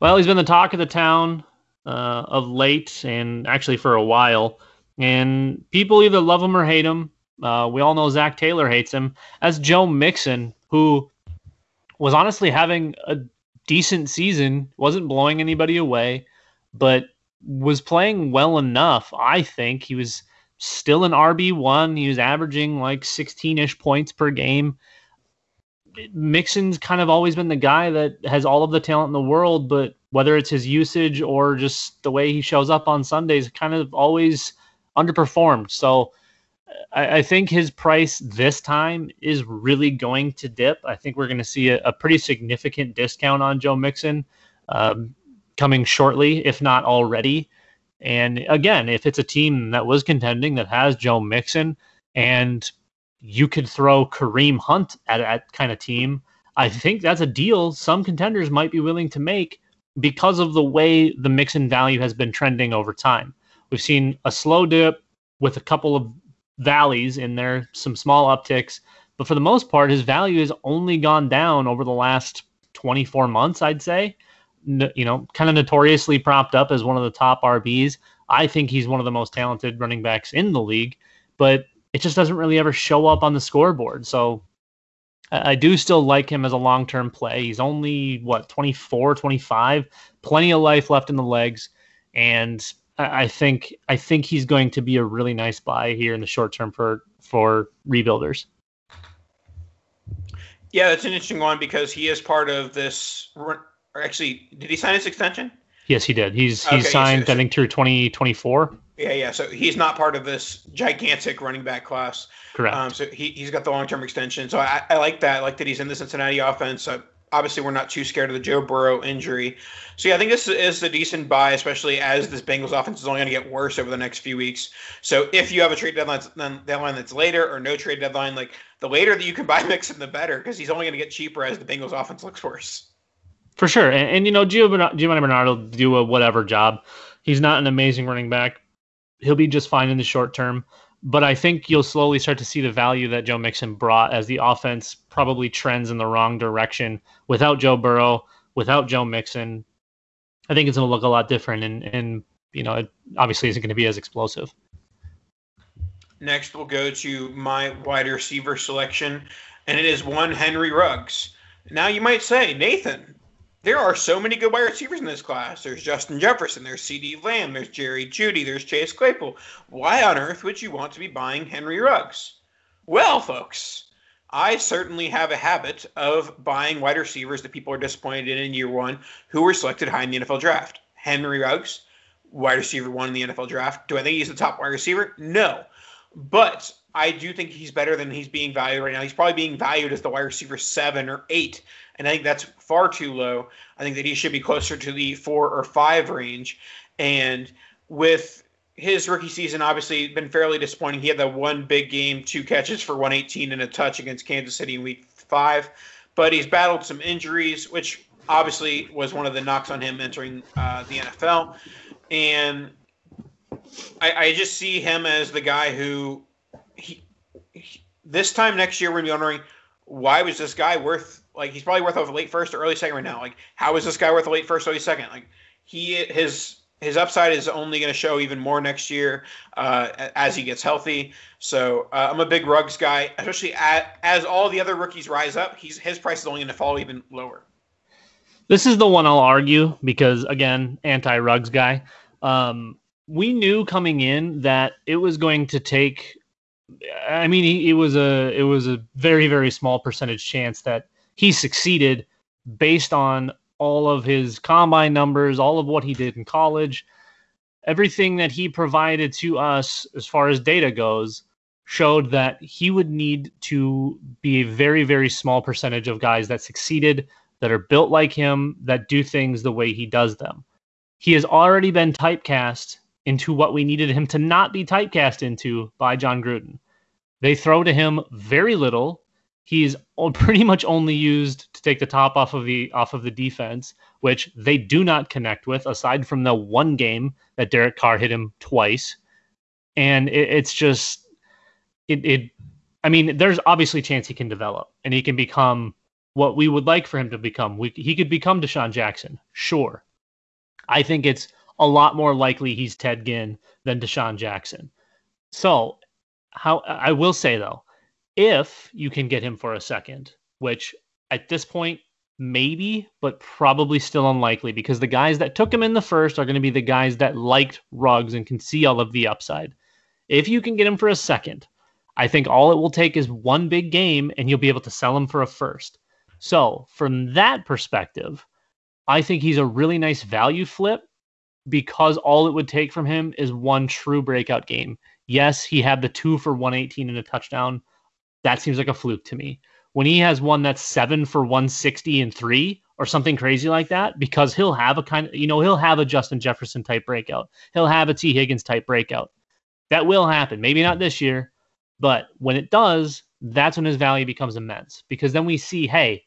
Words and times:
Well, 0.00 0.16
he's 0.16 0.26
been 0.26 0.36
the 0.36 0.42
talk 0.44 0.72
of 0.72 0.80
the 0.80 0.86
town 0.86 1.44
uh, 1.86 2.24
of 2.26 2.48
late, 2.48 3.04
and 3.04 3.46
actually 3.46 3.76
for 3.76 3.94
a 3.94 4.02
while. 4.02 4.58
And 4.98 5.64
people 5.70 6.02
either 6.02 6.20
love 6.20 6.42
him 6.42 6.56
or 6.56 6.64
hate 6.64 6.84
him. 6.84 7.10
Uh, 7.42 7.68
we 7.72 7.80
all 7.80 7.94
know 7.94 8.10
Zac 8.10 8.36
Taylor 8.36 8.68
hates 8.68 8.92
him. 8.92 9.14
As 9.42 9.58
Joe 9.58 9.86
Mixon, 9.86 10.52
who 10.68 11.10
was 11.98 12.14
honestly 12.14 12.50
having 12.50 12.94
a 13.06 13.16
decent 13.66 14.10
season, 14.10 14.72
wasn't 14.76 15.08
blowing 15.08 15.40
anybody 15.40 15.76
away, 15.76 16.26
but 16.74 17.04
was 17.46 17.80
playing 17.80 18.32
well 18.32 18.58
enough. 18.58 19.12
I 19.16 19.42
think 19.42 19.84
he 19.84 19.94
was 19.94 20.22
still 20.58 21.04
an 21.04 21.12
RB1. 21.12 21.96
He 21.96 22.08
was 22.08 22.18
averaging 22.18 22.80
like 22.80 23.04
16 23.04 23.58
ish 23.58 23.78
points 23.78 24.10
per 24.10 24.30
game. 24.30 24.76
Mixon's 26.12 26.78
kind 26.78 27.00
of 27.00 27.08
always 27.08 27.34
been 27.34 27.48
the 27.48 27.56
guy 27.56 27.90
that 27.90 28.24
has 28.24 28.44
all 28.44 28.62
of 28.62 28.70
the 28.70 28.80
talent 28.80 29.08
in 29.08 29.12
the 29.12 29.20
world, 29.20 29.68
but 29.68 29.94
whether 30.10 30.36
it's 30.36 30.50
his 30.50 30.66
usage 30.66 31.20
or 31.20 31.56
just 31.56 32.02
the 32.02 32.10
way 32.10 32.32
he 32.32 32.40
shows 32.40 32.70
up 32.70 32.88
on 32.88 33.02
Sundays, 33.04 33.50
kind 33.50 33.74
of 33.74 33.92
always 33.92 34.52
underperformed. 34.98 35.70
So 35.70 36.12
I, 36.92 37.18
I, 37.18 37.22
think 37.22 37.48
his 37.48 37.70
price 37.70 38.18
this 38.18 38.60
time 38.60 39.10
is 39.20 39.44
really 39.44 39.90
going 39.90 40.32
to 40.34 40.48
dip. 40.48 40.78
I 40.84 40.96
think 40.96 41.16
we're 41.16 41.26
going 41.26 41.38
to 41.38 41.44
see 41.44 41.70
a, 41.70 41.80
a, 41.84 41.92
pretty 41.92 42.18
significant 42.18 42.94
discount 42.94 43.42
on 43.42 43.60
Joe 43.60 43.76
Mixon 43.76 44.24
um, 44.68 45.14
coming 45.56 45.84
shortly, 45.84 46.44
if 46.46 46.60
not 46.60 46.84
already. 46.84 47.48
And 48.00 48.44
again, 48.48 48.88
if 48.88 49.06
it's 49.06 49.18
a 49.18 49.24
team 49.24 49.70
that 49.72 49.86
was 49.86 50.02
contending 50.02 50.54
that 50.54 50.68
has 50.68 50.94
Joe 50.96 51.20
Mixon 51.20 51.76
and 52.14 52.70
you 53.20 53.48
could 53.48 53.68
throw 53.68 54.06
Kareem 54.06 54.58
Hunt 54.58 54.96
at 55.08 55.18
that 55.18 55.52
kind 55.52 55.72
of 55.72 55.78
team, 55.78 56.22
I 56.56 56.68
think 56.68 57.02
that's 57.02 57.20
a 57.20 57.26
deal 57.26 57.72
some 57.72 58.04
contenders 58.04 58.50
might 58.50 58.70
be 58.70 58.80
willing 58.80 59.08
to 59.10 59.20
make 59.20 59.60
because 59.98 60.38
of 60.38 60.54
the 60.54 60.62
way 60.62 61.12
the 61.12 61.28
Mixon 61.28 61.68
value 61.68 62.00
has 62.00 62.14
been 62.14 62.32
trending 62.32 62.72
over 62.72 62.92
time. 62.92 63.34
We've 63.70 63.80
seen 63.80 64.18
a 64.24 64.32
slow 64.32 64.66
dip 64.66 65.02
with 65.40 65.56
a 65.56 65.60
couple 65.60 65.94
of 65.94 66.10
valleys 66.58 67.18
in 67.18 67.36
there, 67.36 67.68
some 67.72 67.94
small 67.94 68.36
upticks, 68.36 68.80
but 69.16 69.26
for 69.26 69.34
the 69.34 69.40
most 69.40 69.68
part, 69.68 69.90
his 69.90 70.02
value 70.02 70.40
has 70.40 70.52
only 70.64 70.96
gone 70.96 71.28
down 71.28 71.66
over 71.66 71.84
the 71.84 71.90
last 71.90 72.44
24 72.74 73.28
months, 73.28 73.62
I'd 73.62 73.82
say. 73.82 74.16
you 74.66 75.04
know, 75.04 75.26
kind 75.34 75.48
of 75.48 75.54
notoriously 75.54 76.18
propped 76.18 76.54
up 76.54 76.70
as 76.70 76.84
one 76.84 76.96
of 76.96 77.02
the 77.02 77.10
top 77.10 77.42
RBs. 77.42 77.98
I 78.28 78.46
think 78.46 78.70
he's 78.70 78.88
one 78.88 79.00
of 79.00 79.04
the 79.04 79.10
most 79.10 79.32
talented 79.32 79.80
running 79.80 80.02
backs 80.02 80.32
in 80.32 80.52
the 80.52 80.60
league, 80.60 80.96
but 81.36 81.66
it 81.92 82.00
just 82.00 82.16
doesn't 82.16 82.36
really 82.36 82.58
ever 82.58 82.72
show 82.72 83.06
up 83.06 83.22
on 83.22 83.34
the 83.34 83.40
scoreboard. 83.40 84.06
So 84.06 84.42
I 85.32 85.54
do 85.54 85.76
still 85.76 86.02
like 86.02 86.30
him 86.30 86.44
as 86.44 86.52
a 86.52 86.56
long 86.56 86.86
term 86.86 87.10
play. 87.10 87.44
He's 87.44 87.60
only, 87.60 88.18
what, 88.22 88.48
24, 88.48 89.14
25, 89.14 89.86
plenty 90.22 90.52
of 90.52 90.60
life 90.60 90.90
left 90.90 91.10
in 91.10 91.16
the 91.16 91.22
legs. 91.22 91.70
And 92.14 92.64
I 92.98 93.28
think 93.28 93.74
I 93.88 93.96
think 93.96 94.24
he's 94.24 94.44
going 94.44 94.70
to 94.70 94.82
be 94.82 94.96
a 94.96 95.04
really 95.04 95.34
nice 95.34 95.60
buy 95.60 95.94
here 95.94 96.14
in 96.14 96.20
the 96.20 96.26
short 96.26 96.52
term 96.52 96.72
for 96.72 97.04
for 97.20 97.68
rebuilders. 97.88 98.46
Yeah, 100.72 100.88
that's 100.88 101.04
an 101.04 101.12
interesting 101.12 101.38
one 101.38 101.58
because 101.58 101.92
he 101.92 102.08
is 102.08 102.20
part 102.20 102.50
of 102.50 102.74
this. 102.74 103.30
Or 103.36 103.66
actually, 104.02 104.48
did 104.58 104.68
he 104.68 104.76
sign 104.76 104.94
his 104.94 105.06
extension? 105.06 105.50
Yes, 105.86 106.04
he 106.04 106.12
did. 106.12 106.34
He's 106.34 106.66
he's 106.66 106.84
okay, 106.84 106.90
signed, 106.90 107.30
I 107.30 107.34
think, 107.36 107.52
through 107.52 107.68
twenty 107.68 108.10
twenty 108.10 108.34
four. 108.34 108.76
Yeah, 108.96 109.12
yeah. 109.12 109.30
So 109.30 109.48
he's 109.48 109.76
not 109.76 109.96
part 109.96 110.16
of 110.16 110.24
this 110.24 110.64
gigantic 110.74 111.40
running 111.40 111.62
back 111.62 111.84
class. 111.84 112.26
Correct. 112.54 112.74
Um, 112.76 112.92
so 112.92 113.06
he 113.06 113.30
he's 113.30 113.50
got 113.50 113.62
the 113.64 113.70
long 113.70 113.86
term 113.86 114.02
extension. 114.02 114.48
So 114.48 114.58
I, 114.58 114.82
I 114.90 114.96
like 114.96 115.20
that. 115.20 115.36
I 115.36 115.40
like 115.40 115.56
that 115.58 115.66
he's 115.68 115.80
in 115.80 115.86
the 115.86 115.94
Cincinnati 115.94 116.40
offense. 116.40 116.82
Obviously, 117.32 117.62
we're 117.62 117.70
not 117.70 117.90
too 117.90 118.04
scared 118.04 118.30
of 118.30 118.34
the 118.34 118.40
Joe 118.40 118.60
Burrow 118.60 119.02
injury. 119.02 119.56
So 119.96 120.08
yeah, 120.08 120.14
I 120.14 120.18
think 120.18 120.30
this 120.30 120.48
is 120.48 120.82
a 120.82 120.88
decent 120.88 121.28
buy, 121.28 121.52
especially 121.52 122.00
as 122.00 122.28
this 122.28 122.40
Bengals 122.40 122.78
offense 122.78 123.00
is 123.00 123.06
only 123.06 123.18
going 123.18 123.28
to 123.28 123.38
get 123.42 123.50
worse 123.50 123.78
over 123.78 123.90
the 123.90 123.96
next 123.96 124.20
few 124.20 124.36
weeks. 124.36 124.70
So 125.02 125.28
if 125.32 125.52
you 125.52 125.60
have 125.60 125.72
a 125.72 125.76
trade 125.76 125.96
deadline 125.96 126.20
deadline 126.66 126.94
that's 126.94 127.12
later 127.12 127.52
or 127.52 127.60
no 127.60 127.76
trade 127.76 128.00
deadline, 128.00 128.34
like 128.34 128.52
the 128.80 128.88
later 128.88 129.14
that 129.14 129.24
you 129.24 129.32
can 129.32 129.46
buy 129.46 129.62
Mixon, 129.62 129.98
the 129.98 130.06
better, 130.06 130.38
because 130.38 130.56
he's 130.56 130.70
only 130.70 130.86
going 130.86 130.92
to 130.92 130.98
get 130.98 131.10
cheaper 131.10 131.44
as 131.44 131.58
the 131.58 131.64
Bengals 131.64 131.92
offense 131.92 132.22
looks 132.24 132.42
worse. 132.42 132.92
For 133.56 133.66
sure, 133.66 133.90
and, 133.90 134.08
and 134.08 134.26
you 134.26 134.32
know, 134.32 134.44
Giovani 134.44 135.20
Bernard 135.20 135.46
will 135.46 135.56
do 135.56 135.96
a 135.96 136.04
whatever 136.04 136.44
job. 136.44 136.84
He's 137.22 137.40
not 137.40 137.58
an 137.58 137.66
amazing 137.66 138.06
running 138.06 138.30
back. 138.30 138.60
He'll 139.18 139.34
be 139.34 139.48
just 139.48 139.68
fine 139.68 139.88
in 139.88 139.98
the 139.98 140.04
short 140.04 140.32
term. 140.32 140.64
But 141.02 141.22
I 141.22 141.34
think 141.34 141.70
you'll 141.70 141.84
slowly 141.84 142.18
start 142.18 142.38
to 142.38 142.44
see 142.44 142.60
the 142.60 142.72
value 142.72 143.08
that 143.08 143.24
Joe 143.24 143.38
Mixon 143.38 143.74
brought 143.74 144.12
as 144.12 144.26
the 144.26 144.40
offense 144.42 144.94
probably 144.94 145.48
trends 145.48 145.90
in 145.90 145.98
the 145.98 146.06
wrong 146.06 146.38
direction 146.38 147.00
without 147.28 147.60
Joe 147.60 147.76
Burrow, 147.76 148.24
without 148.56 148.88
Joe 148.88 149.04
Mixon. 149.04 149.64
I 150.48 150.54
think 150.54 150.68
it's 150.68 150.76
going 150.76 150.88
to 150.88 150.92
look 150.92 151.04
a 151.04 151.08
lot 151.08 151.28
different, 151.28 151.62
and 151.62 151.84
and 151.84 152.22
you 152.52 152.62
know, 152.62 152.74
it 152.74 152.90
obviously 153.16 153.48
isn't 153.48 153.62
going 153.62 153.68
to 153.68 153.74
be 153.74 153.86
as 153.86 153.96
explosive. 153.96 154.52
Next, 156.20 156.54
we'll 156.54 156.64
go 156.64 156.90
to 156.90 157.28
my 157.30 157.76
wide 157.84 158.08
receiver 158.08 158.56
selection, 158.56 159.22
and 159.66 159.78
it 159.78 159.84
is 159.84 160.02
one 160.02 160.32
Henry 160.32 160.72
Ruggs. 160.72 161.36
Now, 161.70 161.86
you 161.86 162.00
might 162.00 162.22
say, 162.22 162.54
Nathan, 162.54 163.14
there 163.62 163.78
are 163.78 163.94
so 163.94 164.20
many 164.20 164.36
good 164.36 164.52
wide 164.52 164.62
receivers 164.62 165.00
in 165.00 165.04
this 165.04 165.22
class. 165.22 165.62
There's 165.62 165.82
Justin 165.82 166.20
Jefferson, 166.20 166.64
there's 166.64 166.82
CeeDee 166.82 167.22
Lamb, 167.22 167.52
there's 167.52 167.68
Jerry 167.68 168.06
Jeudy, 168.06 168.44
there's 168.44 168.64
Chase 168.64 168.92
Claypool. 168.92 169.36
Why 169.68 170.02
on 170.04 170.16
earth 170.16 170.44
would 170.44 170.62
you 170.62 170.70
want 170.70 170.92
to 170.92 171.00
be 171.00 171.08
buying 171.08 171.46
Henry 171.46 171.80
Ruggs? 171.80 172.34
Well, 172.86 173.20
folks, 173.20 173.84
I 174.30 174.58
certainly 174.58 175.08
have 175.08 175.30
a 175.30 175.36
habit 175.36 175.86
of 175.96 176.42
buying 176.44 176.80
wide 176.80 176.98
receivers 176.98 177.42
that 177.42 177.52
people 177.52 177.72
are 177.72 177.78
disappointed 177.78 178.28
in 178.28 178.38
in 178.38 178.54
year 178.54 178.68
one 178.68 179.00
who 179.28 179.42
were 179.42 179.54
selected 179.54 179.88
high 179.88 180.02
in 180.04 180.10
the 180.10 180.20
NFL 180.20 180.40
draft. 180.40 180.80
Henry 180.94 181.40
Ruggs, 181.40 181.82
wide 182.30 182.58
receiver 182.58 182.90
one 182.90 183.08
in 183.08 183.14
the 183.14 183.22
NFL 183.22 183.48
draft. 183.48 183.88
Do 183.88 183.98
I 183.98 184.02
think 184.02 184.16
he's 184.16 184.28
the 184.28 184.34
top 184.34 184.60
wide 184.60 184.68
receiver? 184.68 185.14
No. 185.18 185.64
But 186.14 186.72
I 186.94 187.10
do 187.10 187.32
think 187.32 187.50
he's 187.50 187.70
better 187.70 187.96
than 187.96 188.10
he's 188.10 188.28
being 188.28 188.52
valued 188.52 188.82
right 188.82 188.92
now. 188.92 189.02
He's 189.02 189.12
probably 189.12 189.34
being 189.34 189.56
valued 189.56 189.92
as 189.92 190.02
the 190.02 190.10
wide 190.10 190.20
receiver 190.20 190.58
seven 190.58 191.08
or 191.08 191.24
eight, 191.30 191.62
and 191.98 192.06
I 192.06 192.12
think 192.12 192.24
that's 192.24 192.44
far 192.58 192.88
too 192.88 193.12
low. 193.12 193.48
I 193.76 193.82
think 193.82 193.96
that 193.96 194.04
he 194.04 194.14
should 194.14 194.32
be 194.32 194.40
closer 194.40 194.76
to 194.76 194.92
the 194.92 195.14
four 195.14 195.50
or 195.50 195.64
five 195.64 196.10
range. 196.10 196.58
And 196.98 197.50
with 197.88 198.42
his 198.74 199.08
rookie 199.08 199.28
season, 199.28 199.60
obviously 199.60 200.08
been 200.08 200.28
fairly 200.28 200.58
disappointing. 200.58 201.00
He 201.00 201.08
had 201.08 201.18
that 201.18 201.34
one 201.34 201.64
big 201.64 201.90
game, 201.90 202.22
two 202.22 202.44
catches 202.44 202.80
for 202.80 202.94
118 202.94 203.52
and 203.52 203.62
a 203.62 203.66
touch 203.66 203.98
against 203.98 204.26
Kansas 204.26 204.54
City 204.54 204.76
in 204.76 204.82
Week 204.82 205.06
Five, 205.08 205.70
but 206.14 206.32
he's 206.32 206.46
battled 206.46 206.84
some 206.84 207.00
injuries, 207.00 207.70
which 207.70 208.08
obviously 208.28 208.88
was 208.92 209.12
one 209.12 209.26
of 209.26 209.34
the 209.34 209.40
knocks 209.40 209.70
on 209.70 209.80
him 209.80 210.00
entering 210.00 210.42
uh, 210.56 210.84
the 210.84 210.98
NFL. 210.98 211.56
And 212.10 212.70
I, 214.00 214.12
I 214.12 214.34
just 214.34 214.56
see 214.56 214.80
him 214.80 215.06
as 215.06 215.32
the 215.32 215.40
guy 215.40 215.74
who 215.74 216.22
he, 216.76 217.04
he, 217.52 217.82
this 218.04 218.32
time 218.32 218.56
next 218.56 218.80
year 218.80 218.90
we're 218.90 218.98
gonna 218.98 219.06
be 219.06 219.10
wondering 219.10 219.40
why 219.84 220.22
was 220.22 220.38
this 220.38 220.54
guy 220.54 220.76
worth 220.76 221.17
like 221.38 221.52
he's 221.52 221.62
probably 221.62 221.82
worth 221.82 221.96
a 221.96 222.02
late 222.02 222.28
first 222.28 222.52
or 222.52 222.60
early 222.60 222.76
second 222.76 222.96
right 222.96 223.04
now. 223.04 223.20
Like 223.20 223.36
how 223.54 223.76
is 223.76 223.84
this 223.84 223.96
guy 223.96 224.10
worth 224.10 224.26
a 224.26 224.30
late 224.30 224.44
first, 224.44 224.66
early 224.68 224.80
second? 224.80 225.08
Like 225.10 225.28
he 225.64 225.94
his 225.94 226.56
his 226.80 226.96
upside 226.96 227.32
is 227.32 227.48
only 227.48 227.80
going 227.80 227.88
to 227.88 227.94
show 227.94 228.20
even 228.20 228.38
more 228.38 228.60
next 228.60 228.90
year 228.90 229.24
uh, 229.56 229.88
as 230.14 230.36
he 230.36 230.42
gets 230.42 230.62
healthy. 230.62 231.12
So 231.38 231.88
uh, 231.92 232.08
I'm 232.12 232.20
a 232.20 232.26
big 232.26 232.46
Ruggs 232.46 232.76
guy, 232.76 233.10
especially 233.18 233.52
at, 233.54 233.98
as 234.04 234.24
all 234.24 234.48
the 234.48 234.60
other 234.60 234.76
rookies 234.76 235.08
rise 235.08 235.36
up. 235.36 235.56
He's 235.56 235.78
his 235.78 235.98
price 235.98 236.20
is 236.20 236.26
only 236.26 236.40
going 236.40 236.48
to 236.48 236.54
fall 236.54 236.78
even 236.78 237.02
lower. 237.10 237.42
This 238.48 238.66
is 238.66 238.78
the 238.78 238.86
one 238.86 239.06
I'll 239.06 239.18
argue 239.18 239.76
because 239.84 240.24
again, 240.24 240.78
anti 240.84 241.18
Ruggs 241.18 241.50
guy. 241.50 241.82
Um, 242.22 242.76
we 243.06 243.32
knew 243.32 243.64
coming 243.64 244.00
in 244.00 244.40
that 244.42 244.72
it 244.86 244.96
was 244.96 245.16
going 245.16 245.46
to 245.48 245.60
take. 245.60 246.18
I 247.08 247.28
mean, 247.28 247.66
it 247.66 247.72
was 247.74 247.96
a 247.96 248.36
it 248.36 248.42
was 248.42 248.66
a 248.66 248.82
very 248.96 249.28
very 249.28 249.50
small 249.50 249.78
percentage 249.78 250.26
chance 250.26 250.62
that 250.62 250.88
he 251.18 251.32
succeeded 251.32 252.06
based 252.58 252.92
on 252.92 253.32
all 253.58 253.90
of 253.90 254.04
his 254.04 254.38
combine 254.38 254.92
numbers, 254.92 255.40
all 255.40 255.58
of 255.58 255.66
what 255.66 255.82
he 255.82 255.92
did 255.92 256.16
in 256.16 256.24
college, 256.24 256.86
everything 257.64 258.14
that 258.14 258.30
he 258.30 258.48
provided 258.48 259.12
to 259.12 259.36
us 259.36 259.84
as 259.96 260.06
far 260.06 260.28
as 260.28 260.38
data 260.38 260.70
goes 260.70 261.24
showed 261.64 262.12
that 262.12 262.40
he 262.40 262.70
would 262.70 262.88
need 262.88 263.32
to 263.40 263.98
be 264.22 264.42
a 264.42 264.44
very 264.44 264.84
very 264.84 265.08
small 265.08 265.42
percentage 265.42 265.88
of 265.88 265.98
guys 265.98 266.28
that 266.28 266.40
succeeded 266.40 267.08
that 267.40 267.50
are 267.50 267.58
built 267.58 267.90
like 267.90 268.12
him 268.12 268.54
that 268.62 268.88
do 268.88 269.02
things 269.02 269.42
the 269.42 269.50
way 269.50 269.72
he 269.72 269.86
does 269.86 270.16
them. 270.18 270.44
He 270.98 271.14
has 271.14 271.24
already 271.24 271.72
been 271.72 271.92
typecast 271.92 272.78
into 273.06 273.32
what 273.32 273.52
we 273.52 273.64
needed 273.64 273.90
him 273.90 274.06
to 274.06 274.20
not 274.20 274.52
be 274.52 274.64
typecast 274.64 275.24
into 275.24 275.72
by 275.78 275.96
Jon 275.96 276.22
Gruden. 276.22 276.60
They 277.22 277.34
throw 277.34 277.64
to 277.64 277.74
him 277.74 278.00
very 278.12 278.54
little. 278.54 279.02
He's 279.48 279.74
pretty 280.12 280.44
much 280.44 280.62
only 280.66 280.94
used 280.94 281.54
to 281.54 281.62
take 281.62 281.78
the 281.78 281.86
top 281.86 282.16
off 282.16 282.34
of 282.34 282.44
the 282.44 282.70
off 282.72 282.92
of 282.92 283.02
the 283.02 283.10
defense, 283.10 283.72
which 284.00 284.30
they 284.36 284.58
do 284.58 284.84
not 284.84 285.08
connect 285.08 285.46
with, 285.46 285.64
aside 285.64 286.06
from 286.06 286.22
the 286.22 286.34
one 286.34 286.76
game 286.76 287.14
that 287.36 287.50
Derek 287.50 287.76
Carr 287.76 287.96
hit 287.96 288.12
him 288.12 288.34
twice. 288.40 288.98
And 289.74 290.10
it, 290.10 290.28
it's 290.28 290.52
just 290.52 291.08
it, 291.88 292.04
it 292.04 292.30
I 292.84 292.90
mean, 292.90 293.16
there's 293.16 293.40
obviously 293.46 293.80
a 293.80 293.82
chance 293.82 294.06
he 294.06 294.12
can 294.12 294.28
develop 294.28 294.70
and 294.84 294.92
he 294.92 295.00
can 295.00 295.16
become 295.16 295.74
what 296.12 296.36
we 296.36 296.48
would 296.48 296.66
like 296.66 296.86
for 296.86 296.98
him 296.98 297.08
to 297.08 297.16
become. 297.16 297.56
We, 297.56 297.72
he 297.74 297.96
could 297.96 298.10
become 298.10 298.42
DeSean 298.42 298.70
Jackson, 298.70 299.18
sure. 299.32 299.82
I 300.68 300.82
think 300.82 301.06
it's 301.06 301.28
a 301.58 301.66
lot 301.66 301.96
more 301.96 302.14
likely 302.14 302.54
he's 302.54 302.76
Ted 302.76 303.06
Ginn 303.06 303.38
than 303.64 303.80
DeSean 303.80 304.18
Jackson. 304.18 304.70
So, 305.32 305.78
how 306.32 306.58
I 306.66 306.92
will 306.92 307.14
say 307.14 307.38
though, 307.38 307.62
if 308.18 308.68
you 308.72 308.90
can 308.90 309.06
get 309.06 309.22
him 309.22 309.36
for 309.36 309.54
a 309.54 309.60
second, 309.60 310.12
which 310.40 310.74
at 311.12 311.28
this 311.28 311.44
point 311.44 311.78
maybe, 312.18 312.88
but 313.00 313.20
probably 313.20 313.78
still 313.78 314.10
unlikely 314.10 314.50
because 314.50 314.80
the 314.80 314.88
guys 314.88 315.18
that 315.18 315.36
took 315.36 315.54
him 315.54 315.62
in 315.62 315.72
the 315.72 315.80
first 315.80 316.18
are 316.18 316.24
going 316.24 316.34
to 316.34 316.40
be 316.40 316.50
the 316.50 316.60
guys 316.60 316.96
that 316.96 317.16
liked 317.16 317.60
Ruggs 317.70 318.14
and 318.14 318.26
can 318.26 318.40
see 318.40 318.66
all 318.66 318.80
of 318.80 318.90
the 318.90 319.06
upside. 319.06 319.54
If 320.08 320.26
you 320.26 320.40
can 320.40 320.56
get 320.56 320.66
him 320.66 320.76
for 320.76 320.88
a 320.88 320.96
second, 320.96 321.46
I 321.96 322.08
think 322.08 322.26
all 322.26 322.50
it 322.50 322.56
will 322.56 322.70
take 322.70 322.96
is 322.96 323.08
one 323.08 323.48
big 323.48 323.70
game 323.70 324.10
and 324.18 324.28
you'll 324.28 324.40
be 324.40 324.48
able 324.48 324.62
to 324.62 324.70
sell 324.70 324.96
him 324.96 325.06
for 325.06 325.22
a 325.22 325.26
first. 325.26 325.78
So, 326.18 326.66
from 326.70 327.14
that 327.14 327.46
perspective, 327.46 328.26
I 328.88 329.00
think 329.00 329.22
he's 329.22 329.38
a 329.38 329.46
really 329.46 329.78
nice 329.78 330.02
value 330.02 330.44
flip 330.44 330.80
because 331.48 331.98
all 331.98 332.26
it 332.26 332.34
would 332.34 332.48
take 332.48 332.72
from 332.72 332.84
him 332.84 333.14
is 333.16 333.32
one 333.32 333.68
true 333.68 334.02
breakout 334.02 334.48
game. 334.48 334.76
Yes, 335.06 335.44
he 335.44 335.62
had 335.62 335.82
the 335.82 335.88
two 335.88 336.18
for 336.18 336.34
118 336.34 336.88
and 336.88 336.98
a 336.98 337.02
touchdown. 337.04 337.62
That 338.24 338.40
seems 338.40 338.58
like 338.58 338.68
a 338.68 338.74
fluke 338.74 339.04
to 339.06 339.16
me. 339.16 339.40
When 339.72 339.86
he 339.86 339.98
has 339.98 340.20
one 340.20 340.42
that's 340.42 340.62
seven 340.62 341.04
for 341.04 341.22
160 341.22 342.00
and 342.00 342.14
three, 342.14 342.62
or 342.78 342.86
something 342.86 343.16
crazy 343.16 343.48
like 343.48 343.68
that 343.68 343.98
because 343.98 344.32
he'll 344.32 344.52
have 344.52 344.78
a 344.78 344.82
kind 344.82 345.08
of, 345.08 345.14
you 345.14 345.26
know, 345.26 345.40
he'll 345.40 345.56
have 345.56 345.78
a 345.78 345.84
Justin 345.84 346.20
Jefferson 346.20 346.62
type 346.62 346.86
breakout. 346.86 347.28
He'll 347.52 347.66
have 347.66 347.88
a 347.88 347.94
Tee 347.94 348.14
Higgins 348.14 348.44
type 348.44 348.66
breakout. 348.66 349.10
That 349.70 349.86
will 349.86 350.06
happen. 350.06 350.40
Maybe 350.40 350.62
not 350.62 350.78
this 350.78 351.00
year, 351.00 351.32
but 351.80 352.06
when 352.18 352.36
it 352.36 352.50
does, 352.50 353.02
that's 353.20 353.56
when 353.56 353.66
his 353.66 353.76
value 353.76 354.06
becomes 354.06 354.36
immense 354.36 354.84
because 354.88 355.12
then 355.12 355.24
we 355.24 355.36
see, 355.36 355.66
hey, 355.66 356.04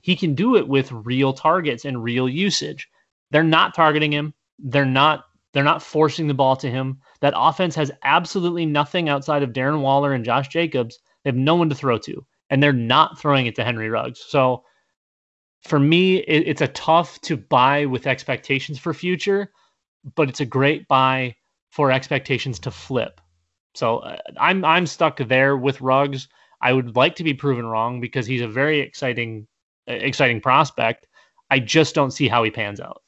he 0.00 0.16
can 0.16 0.34
do 0.34 0.56
it 0.56 0.66
with 0.66 0.90
real 0.92 1.32
targets 1.32 1.84
and 1.84 2.02
real 2.02 2.28
usage. 2.28 2.88
They're 3.30 3.44
not 3.44 3.74
targeting 3.74 4.12
him. 4.12 4.34
They're 4.58 4.84
not 4.84 5.24
they're 5.52 5.62
not 5.62 5.82
forcing 5.82 6.26
the 6.26 6.34
ball 6.34 6.56
to 6.56 6.70
him. 6.70 7.00
That 7.20 7.34
offense 7.36 7.76
has 7.76 7.92
absolutely 8.02 8.66
nothing 8.66 9.08
outside 9.08 9.44
of 9.44 9.52
Darren 9.52 9.82
Waller 9.82 10.12
and 10.12 10.24
Josh 10.24 10.48
Jacobs. 10.48 10.98
They 11.24 11.30
have 11.30 11.36
no 11.36 11.54
one 11.54 11.68
to 11.70 11.74
throw 11.74 11.98
to, 11.98 12.24
and 12.50 12.62
they're 12.62 12.72
not 12.72 13.18
throwing 13.18 13.46
it 13.46 13.56
to 13.56 13.64
Henry 13.64 13.88
Ruggs. 13.88 14.22
So 14.26 14.64
for 15.62 15.80
me, 15.80 16.18
it, 16.18 16.46
it's 16.46 16.60
a 16.60 16.68
tough 16.68 17.20
to 17.22 17.36
buy 17.36 17.86
with 17.86 18.06
expectations 18.06 18.78
for 18.78 18.92
future, 18.92 19.50
but 20.14 20.28
it's 20.28 20.40
a 20.40 20.46
great 20.46 20.86
buy 20.86 21.34
for 21.70 21.90
expectations 21.90 22.58
to 22.60 22.70
flip. 22.70 23.20
So 23.74 23.98
uh, 23.98 24.18
I'm 24.38 24.64
I'm 24.64 24.86
stuck 24.86 25.18
there 25.18 25.56
with 25.56 25.80
Ruggs. 25.80 26.28
I 26.60 26.72
would 26.72 26.96
like 26.96 27.16
to 27.16 27.24
be 27.24 27.34
proven 27.34 27.66
wrong 27.66 28.00
because 28.00 28.26
he's 28.26 28.42
a 28.42 28.48
very 28.48 28.80
exciting 28.80 29.46
exciting 29.86 30.40
prospect. 30.40 31.06
I 31.50 31.58
just 31.58 31.94
don't 31.94 32.10
see 32.10 32.28
how 32.28 32.42
he 32.42 32.50
pans 32.50 32.80
out. 32.80 33.02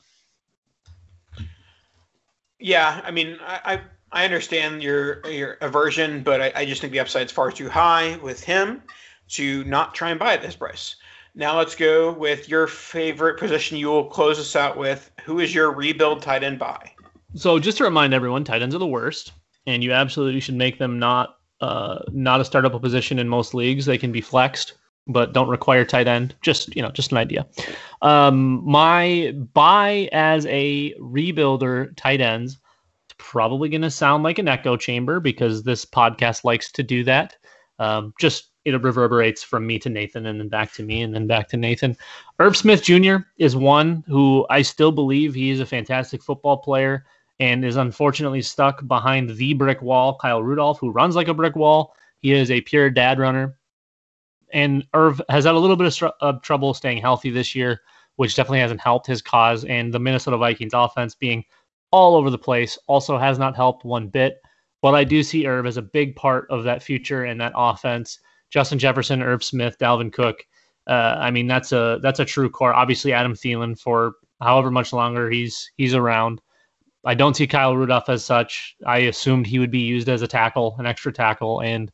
Yeah, 2.59 3.01
I 3.05 3.11
mean, 3.11 3.39
I 3.43 3.81
I, 4.17 4.25
understand 4.25 4.83
your 4.83 5.27
your 5.29 5.59
aversion, 5.61 6.23
but 6.23 6.41
I, 6.41 6.53
I 6.57 6.65
just 6.65 6.81
think 6.81 6.93
the 6.93 7.01
upside 7.01 7.27
is 7.27 7.33
far 7.33 7.53
too 7.53 7.69
high 7.69 8.17
with 8.23 8.43
him 8.43 8.83
to 9.29 9.65
not 9.65 9.95
try 9.95 10.11
and 10.11 10.19
buy 10.19 10.35
at 10.35 10.43
this 10.43 10.57
price. 10.57 10.97
Now 11.35 11.59
let's 11.59 11.75
go 11.75 12.13
with 12.13 12.49
your 12.49 12.67
favorite 12.67 13.39
position. 13.39 13.77
You 13.77 13.89
will 13.89 14.07
close 14.07 14.39
us 14.39 14.57
out 14.57 14.79
with 14.79 15.11
who 15.23 15.41
is 15.41 15.55
your 15.55 15.71
rebuild 15.71 16.23
tight 16.23 16.43
end 16.43 16.59
buy? 16.59 16.93
So 17.35 17.59
just 17.59 17.79
to 17.79 17.85
remind 17.85 18.15
everyone, 18.15 18.43
tight 18.43 18.63
ends 18.63 18.75
are 18.75 18.79
the 18.79 18.87
worst, 18.87 19.33
and 19.67 19.85
you 19.85 19.93
absolutely 19.93 20.41
should 20.41 20.55
make 20.55 20.79
them 20.79 20.99
not 20.99 21.37
uh, 21.61 21.99
not 22.11 22.41
a 22.41 22.45
startup 22.45 22.81
position 22.81 23.19
in 23.19 23.29
most 23.29 23.53
leagues. 23.53 23.85
They 23.85 23.99
can 23.99 24.13
be 24.13 24.23
flexed, 24.23 24.73
but 25.07 25.35
don't 25.35 25.49
require 25.49 25.85
tight 25.85 26.09
end. 26.09 26.35
Just 26.41 26.75
you 26.75 26.81
know, 26.81 26.91
just 26.91 27.13
an 27.13 27.19
idea. 27.19 27.47
Um, 28.01 28.65
my 28.65 29.35
buy 29.53 30.09
as 30.13 30.47
a 30.47 30.95
rebuilder 30.95 31.95
tight 31.97 32.21
ends 32.21 32.59
probably 33.27 33.69
going 33.69 33.83
to 33.83 33.91
sound 33.91 34.23
like 34.23 34.39
an 34.39 34.47
echo 34.47 34.77
chamber 34.77 35.19
because 35.19 35.65
this 35.65 35.85
podcast 35.85 36.45
likes 36.45 36.71
to 36.71 36.83
do 36.83 37.03
that. 37.03 37.37
Um, 37.81 38.15
just 38.21 38.51
it 38.65 38.81
reverberates 38.83 39.43
from 39.43 39.67
me 39.67 39.81
to 39.81 39.89
Nathan 39.89 40.27
and 40.27 40.39
then 40.39 40.49
back 40.49 40.73
to 40.75 40.85
me 40.85 41.03
and 41.03 41.13
then 41.13 41.27
back 41.27 41.49
to 41.49 41.57
Nathan. 41.57 41.97
Irv 42.39 42.57
Smith 42.57 42.83
Jr. 42.83 43.17
is 43.37 43.57
one 43.57 44.05
who 44.07 44.47
I 44.49 44.63
still 44.63 44.93
believe 44.93 45.35
he 45.35 45.51
is 45.51 45.61
a 45.61 45.67
fantastic 45.67 46.23
football 46.23 46.57
player 46.57 47.05
and 47.41 47.65
is 47.65 47.77
unfortunately 47.77 48.43
stuck 48.43 48.87
behind 48.87 49.31
the 49.31 49.55
brick 49.55 49.83
wall, 49.83 50.17
Kyle 50.19 50.43
Rudolph, 50.43 50.79
who 50.79 50.91
runs 50.91 51.17
like 51.17 51.29
a 51.29 51.35
brick 51.35 51.57
wall. 51.57 51.95
He 52.19 52.33
is 52.33 52.51
a 52.51 52.61
pure 52.61 52.91
dad 52.91 53.19
runner. 53.19 53.59
And 54.53 54.87
Irv 54.95 55.21
has 55.29 55.45
had 55.45 55.57
a 55.57 55.59
little 55.59 55.77
bit 55.77 56.01
of, 56.01 56.13
of 56.21 56.43
trouble 56.43 56.75
staying 56.75 56.99
healthy 56.99 57.31
this 57.31 57.57
year, 57.57 57.81
which 58.15 58.37
definitely 58.37 58.61
hasn't 58.61 58.81
helped 58.81 59.09
his 59.09 59.21
cause. 59.21 59.65
And 59.65 59.93
the 59.93 59.99
Minnesota 59.99 60.39
Vikings 60.39 60.75
offense 60.75 61.15
being 61.17 61.45
all 61.91 62.17
over 62.17 62.31
the 62.31 62.39
place 62.39 62.79
also 62.87 63.19
has 63.19 63.39
not 63.39 63.57
helped 63.57 63.85
one 63.85 64.09
bit. 64.09 64.39
But 64.83 64.95
I 64.95 65.05
do 65.05 65.23
see 65.23 65.47
Irv 65.47 65.67
as 65.67 65.77
a 65.77 65.83
big 65.83 66.15
part 66.17 66.47
of 66.51 66.65
that 66.65 66.83
future 66.83 67.25
and 67.25 67.41
that 67.41 67.53
offense 67.57 68.19
Justin 68.51 68.79
Jefferson, 68.79 69.23
Irv 69.23 69.43
Smith, 69.43 69.77
Dalvin 69.79 70.13
Cook. 70.13 70.45
Uh, 70.87 71.17
I 71.19 71.31
mean, 71.31 71.47
that's 71.47 71.73
a 71.73 71.99
that's 72.03 72.21
a 72.21 72.25
true 72.25 72.49
core. 72.49 72.75
Obviously, 72.75 73.13
Adam 73.13 73.35
Thielen 73.35 73.79
for 73.79 74.15
however 74.41 74.71
much 74.71 74.93
longer 74.93 75.31
he's 75.31 75.71
he's 75.77 75.95
around. 75.95 76.41
I 77.05 77.15
don't 77.15 77.37
see 77.37 77.47
Kyle 77.47 77.77
Rudolph 77.77 78.09
as 78.09 78.25
such. 78.25 78.77
I 78.87 78.99
assumed 78.99 79.47
he 79.47 79.59
would 79.59 79.71
be 79.71 79.81
used 79.81 80.09
as 80.09 80.23
a 80.23 80.27
tackle, 80.29 80.77
an 80.79 80.87
extra 80.87 81.13
tackle, 81.13 81.61
and 81.61 81.91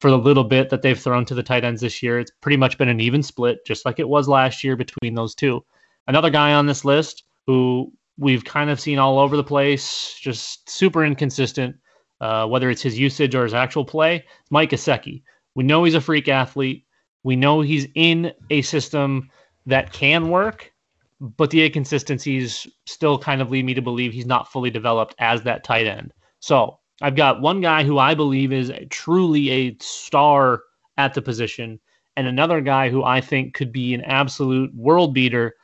for 0.00 0.10
the 0.10 0.18
little 0.18 0.44
bit 0.44 0.70
that 0.70 0.82
they've 0.82 0.98
thrown 0.98 1.24
to 1.26 1.34
the 1.34 1.42
tight 1.42 1.64
ends 1.64 1.80
this 1.80 2.02
year, 2.02 2.18
it's 2.18 2.32
pretty 2.42 2.56
much 2.56 2.76
been 2.76 2.88
an 2.88 3.00
even 3.00 3.22
split, 3.22 3.64
just 3.66 3.86
like 3.86 3.98
it 3.98 4.08
was 4.08 4.28
last 4.28 4.62
year 4.62 4.76
between 4.76 5.14
those 5.14 5.34
two. 5.34 5.64
Another 6.06 6.30
guy 6.30 6.52
on 6.52 6.66
this 6.66 6.84
list 6.84 7.24
who 7.46 7.92
we've 8.18 8.44
kind 8.44 8.70
of 8.70 8.80
seen 8.80 8.98
all 8.98 9.18
over 9.18 9.36
the 9.36 9.44
place, 9.44 10.18
just 10.18 10.68
super 10.68 11.04
inconsistent, 11.04 11.76
uh, 12.20 12.46
whether 12.46 12.70
it's 12.70 12.82
his 12.82 12.98
usage 12.98 13.34
or 13.34 13.44
his 13.44 13.54
actual 13.54 13.84
play, 13.84 14.24
Mike 14.50 14.70
Gesicki. 14.70 15.22
We 15.54 15.64
know 15.64 15.84
he's 15.84 15.94
a 15.94 16.00
freak 16.00 16.28
athlete. 16.28 16.84
We 17.22 17.36
know 17.36 17.60
he's 17.60 17.86
in 17.94 18.32
a 18.50 18.62
system 18.62 19.30
that 19.66 19.92
can 19.92 20.28
work, 20.28 20.72
but 21.20 21.50
the 21.50 21.64
inconsistencies 21.64 22.66
still 22.86 23.18
kind 23.18 23.42
of 23.42 23.50
lead 23.50 23.64
me 23.64 23.74
to 23.74 23.82
believe 23.82 24.12
he's 24.12 24.26
not 24.26 24.50
fully 24.50 24.70
developed 24.70 25.14
as 25.18 25.42
that 25.42 25.64
tight 25.64 25.86
end. 25.86 26.12
So 26.40 26.78
I've 27.02 27.16
got 27.16 27.40
one 27.40 27.60
guy 27.60 27.84
who 27.84 27.98
I 27.98 28.14
believe 28.14 28.52
is 28.52 28.72
truly 28.90 29.50
a 29.50 29.76
star 29.80 30.62
at 30.96 31.14
the 31.14 31.22
position, 31.22 31.80
and 32.16 32.26
another 32.26 32.60
guy 32.60 32.88
who 32.88 33.04
I 33.04 33.20
think 33.20 33.54
could 33.54 33.72
be 33.72 33.92
an 33.92 34.02
absolute 34.02 34.74
world 34.74 35.12
beater 35.12 35.54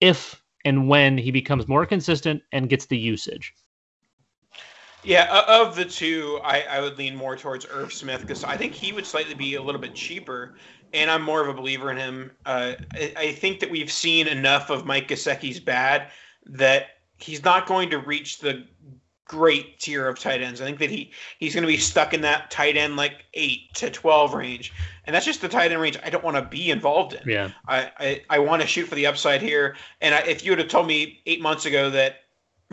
if 0.00 0.40
and 0.68 0.86
when 0.86 1.16
he 1.16 1.30
becomes 1.30 1.66
more 1.66 1.86
consistent 1.86 2.42
and 2.52 2.68
gets 2.68 2.84
the 2.84 2.98
usage. 2.98 3.54
Yeah, 5.02 5.42
of 5.48 5.74
the 5.74 5.86
two, 5.86 6.38
I, 6.44 6.60
I 6.68 6.80
would 6.82 6.98
lean 6.98 7.16
more 7.16 7.36
towards 7.36 7.66
Irv 7.70 7.90
Smith 7.90 8.20
because 8.20 8.44
I 8.44 8.58
think 8.58 8.74
he 8.74 8.92
would 8.92 9.06
slightly 9.06 9.32
be 9.32 9.54
a 9.54 9.62
little 9.62 9.80
bit 9.80 9.94
cheaper, 9.94 10.56
and 10.92 11.10
I'm 11.10 11.22
more 11.22 11.40
of 11.40 11.48
a 11.48 11.54
believer 11.54 11.90
in 11.90 11.96
him. 11.96 12.32
Uh, 12.44 12.74
I, 12.92 13.12
I, 13.16 13.32
think 13.32 13.60
that 13.60 13.70
we've 13.70 13.90
seen 13.90 14.28
enough 14.28 14.68
of 14.68 14.84
Mike 14.84 15.08
Gesicki's 15.08 15.58
bad 15.58 16.10
that 16.44 16.88
he's 17.16 17.42
not 17.42 17.66
going 17.66 17.88
to 17.88 17.98
reach 17.98 18.40
the 18.40 18.66
great 19.28 19.78
tier 19.78 20.08
of 20.08 20.18
tight 20.18 20.42
ends. 20.42 20.60
I 20.60 20.64
think 20.64 20.78
that 20.78 20.90
he 20.90 21.12
he's 21.38 21.54
going 21.54 21.62
to 21.62 21.68
be 21.68 21.76
stuck 21.76 22.12
in 22.12 22.22
that 22.22 22.50
tight 22.50 22.76
end 22.76 22.96
like 22.96 23.24
eight 23.34 23.72
to 23.74 23.90
twelve 23.90 24.34
range, 24.34 24.72
and 25.04 25.14
that's 25.14 25.26
just 25.26 25.40
the 25.40 25.48
tight 25.48 25.70
end 25.70 25.80
range 25.80 25.98
I 26.02 26.10
don't 26.10 26.24
want 26.24 26.36
to 26.36 26.42
be 26.42 26.70
involved 26.70 27.12
in. 27.12 27.28
Yeah, 27.28 27.50
I 27.68 27.90
I, 27.98 28.22
I 28.30 28.38
want 28.40 28.62
to 28.62 28.66
shoot 28.66 28.88
for 28.88 28.96
the 28.96 29.06
upside 29.06 29.40
here, 29.40 29.76
and 30.00 30.14
I, 30.14 30.18
if 30.20 30.44
you 30.44 30.50
would 30.50 30.58
have 30.58 30.68
told 30.68 30.88
me 30.88 31.20
eight 31.26 31.40
months 31.40 31.66
ago 31.66 31.90
that 31.90 32.22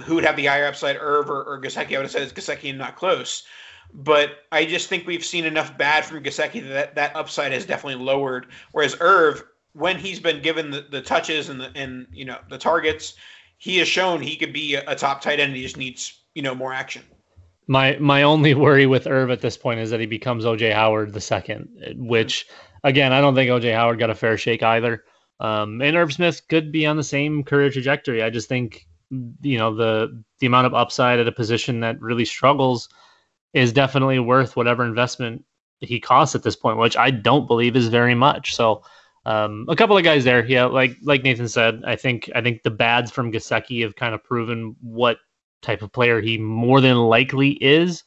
who 0.04 0.16
would 0.16 0.26
have 0.26 0.36
the 0.36 0.46
higher 0.46 0.66
upside, 0.66 0.98
Irv 1.00 1.30
or, 1.30 1.44
or 1.44 1.62
Gesicki? 1.62 1.94
I 1.94 1.98
would 1.98 2.04
have 2.04 2.12
said 2.12 2.24
it's 2.24 2.34
Gesicki 2.34 2.70
and 2.70 2.80
not 2.80 2.96
close. 2.96 3.44
But 3.94 4.40
I 4.52 4.66
just 4.66 4.90
think 4.90 5.08
we've 5.08 5.24
seen 5.24 5.46
enough 5.46 5.78
bad 5.78 6.04
from 6.04 6.24
Gesicki 6.24 6.68
that 6.70 6.96
that 6.96 7.16
upside 7.16 7.52
has 7.52 7.66
definitely 7.66 8.04
lowered. 8.04 8.48
Whereas 8.72 8.98
Irv, 9.00 9.44
when 9.74 9.98
he's 9.98 10.20
been 10.20 10.42
given 10.42 10.72
the, 10.72 10.86
the 10.90 11.02
touches 11.02 11.50
and 11.50 11.62
the 11.62 11.72
and 11.76 12.08
you 12.12 12.26
know 12.26 12.40
the 12.50 12.58
targets, 12.58 13.14
he 13.58 13.78
has 13.78 13.88
shown 13.88 14.22
he 14.22 14.36
could 14.36 14.52
be 14.52 14.76
a, 14.76 14.84
a 14.88 14.96
top 14.96 15.22
tight 15.22 15.40
end. 15.40 15.56
He 15.56 15.62
just 15.62 15.78
needs 15.78 16.20
you 16.36 16.42
know 16.42 16.54
more 16.54 16.74
action. 16.74 17.02
My 17.68 17.98
my 18.00 18.22
only 18.22 18.54
worry 18.54 18.86
with 18.86 19.08
Irv 19.08 19.32
at 19.32 19.42
this 19.42 19.58
point 19.58 19.80
is 19.80 19.90
that 19.90 20.00
he 20.00 20.06
becomes 20.06 20.46
OJ 20.46 20.74
Howard 20.74 21.14
the 21.14 21.22
second, 21.22 21.68
which 21.96 22.46
again 22.84 23.12
I 23.12 23.22
don't 23.22 23.34
think 23.34 23.50
OJ 23.50 23.74
Howard 23.74 23.98
got 23.98 24.12
a 24.12 24.16
fair 24.16 24.38
shake 24.38 24.62
either. 24.62 25.04
Um, 25.40 25.82
and 25.82 25.98
Irv 25.98 26.14
Smith 26.14 26.42
could 26.48 26.72
be 26.72 26.86
on 26.86 26.98
the 26.98 27.04
same 27.04 27.44
career 27.44 27.70
trajectory. 27.70 28.22
I 28.22 28.30
just 28.30 28.48
think 28.48 28.86
you 29.42 29.58
know 29.58 29.74
the 29.74 30.24
the 30.40 30.48
amount 30.48 30.68
of 30.68 30.74
upside 30.74 31.20
at 31.20 31.28
a 31.28 31.32
position 31.32 31.80
that 31.80 32.00
really 32.02 32.26
struggles 32.26 32.90
is 33.54 33.74
definitely 33.74 34.20
worth 34.20 34.56
whatever 34.56 34.86
investment 34.86 35.44
he 35.80 36.00
costs 36.00 36.36
at 36.36 36.44
this 36.44 36.56
point, 36.56 36.78
which 36.78 36.98
I 36.98 37.12
don't 37.12 37.48
believe 37.48 37.76
is 37.76 37.88
very 37.88 38.16
much. 38.16 38.56
So 38.56 38.84
um, 39.26 39.66
a 39.70 39.76
couple 39.76 39.98
of 39.98 40.04
guys 40.04 40.24
there, 40.24 40.46
yeah, 40.46 40.66
like 40.66 40.96
like 41.02 41.24
Nathan 41.24 41.48
said, 41.48 41.82
I 41.86 41.96
think 41.96 42.30
I 42.36 42.42
think 42.42 42.64
the 42.64 42.72
bads 42.72 43.12
from 43.12 43.32
Gesicki 43.32 43.82
have 43.84 43.96
kind 43.96 44.14
of 44.14 44.24
proven 44.24 44.76
what 44.82 45.18
type 45.62 45.82
of 45.82 45.92
player 45.92 46.22
he 46.22 46.38
more 46.38 46.82
than 46.82 46.98
likely 46.98 47.52
is. 47.52 48.04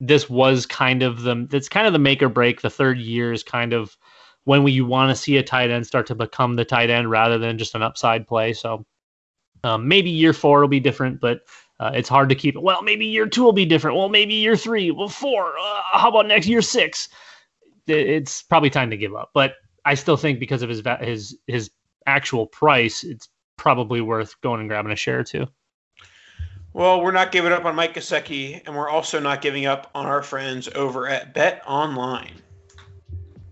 This 0.00 0.28
was 0.28 0.66
kind 0.66 1.02
of 1.02 1.22
the 1.22 1.46
that's 1.48 1.68
kind 1.68 1.86
of 1.86 1.92
the 1.92 1.98
make 1.98 2.22
or 2.22 2.28
break. 2.28 2.60
The 2.60 2.70
third 2.70 2.98
year 2.98 3.32
is 3.32 3.42
kind 3.42 3.72
of 3.72 3.96
when 4.44 4.62
we 4.62 4.80
want 4.80 5.10
to 5.10 5.16
see 5.16 5.36
a 5.36 5.42
tight 5.42 5.70
end 5.70 5.86
start 5.86 6.06
to 6.08 6.14
become 6.14 6.54
the 6.54 6.64
tight 6.64 6.90
end 6.90 7.10
rather 7.10 7.38
than 7.38 7.58
just 7.58 7.74
an 7.74 7.82
upside 7.82 8.26
play. 8.26 8.52
So 8.52 8.84
um, 9.62 9.88
maybe 9.88 10.10
year 10.10 10.32
four 10.32 10.60
will 10.60 10.68
be 10.68 10.80
different, 10.80 11.20
but 11.20 11.40
uh, 11.80 11.92
it's 11.94 12.08
hard 12.08 12.28
to 12.28 12.34
keep 12.34 12.54
it. 12.54 12.62
Well, 12.62 12.82
maybe 12.82 13.06
year 13.06 13.26
two 13.26 13.42
will 13.42 13.52
be 13.52 13.64
different. 13.64 13.96
Well, 13.96 14.08
maybe 14.08 14.34
year 14.34 14.56
three. 14.56 14.90
Well, 14.90 15.08
four. 15.08 15.54
Uh, 15.58 15.80
how 15.92 16.10
about 16.10 16.26
next 16.26 16.46
year 16.46 16.62
six? 16.62 17.08
It's 17.86 18.42
probably 18.42 18.70
time 18.70 18.90
to 18.90 18.96
give 18.96 19.14
up. 19.14 19.30
But 19.34 19.54
I 19.84 19.94
still 19.94 20.16
think 20.16 20.38
because 20.38 20.62
of 20.62 20.68
his 20.68 20.82
his 21.00 21.36
his 21.46 21.70
actual 22.06 22.46
price, 22.46 23.04
it's 23.04 23.28
probably 23.56 24.00
worth 24.00 24.40
going 24.40 24.60
and 24.60 24.68
grabbing 24.68 24.92
a 24.92 24.96
share 24.96 25.20
or 25.20 25.24
two. 25.24 25.46
Well, 26.74 27.02
we're 27.02 27.12
not 27.12 27.30
giving 27.30 27.52
up 27.52 27.64
on 27.64 27.76
Mike 27.76 27.94
Gesicki, 27.94 28.60
and 28.66 28.74
we're 28.74 28.88
also 28.88 29.20
not 29.20 29.40
giving 29.40 29.64
up 29.64 29.92
on 29.94 30.06
our 30.06 30.24
friends 30.24 30.68
over 30.74 31.06
at 31.06 31.32
Bet 31.32 31.62
Online. 31.68 32.32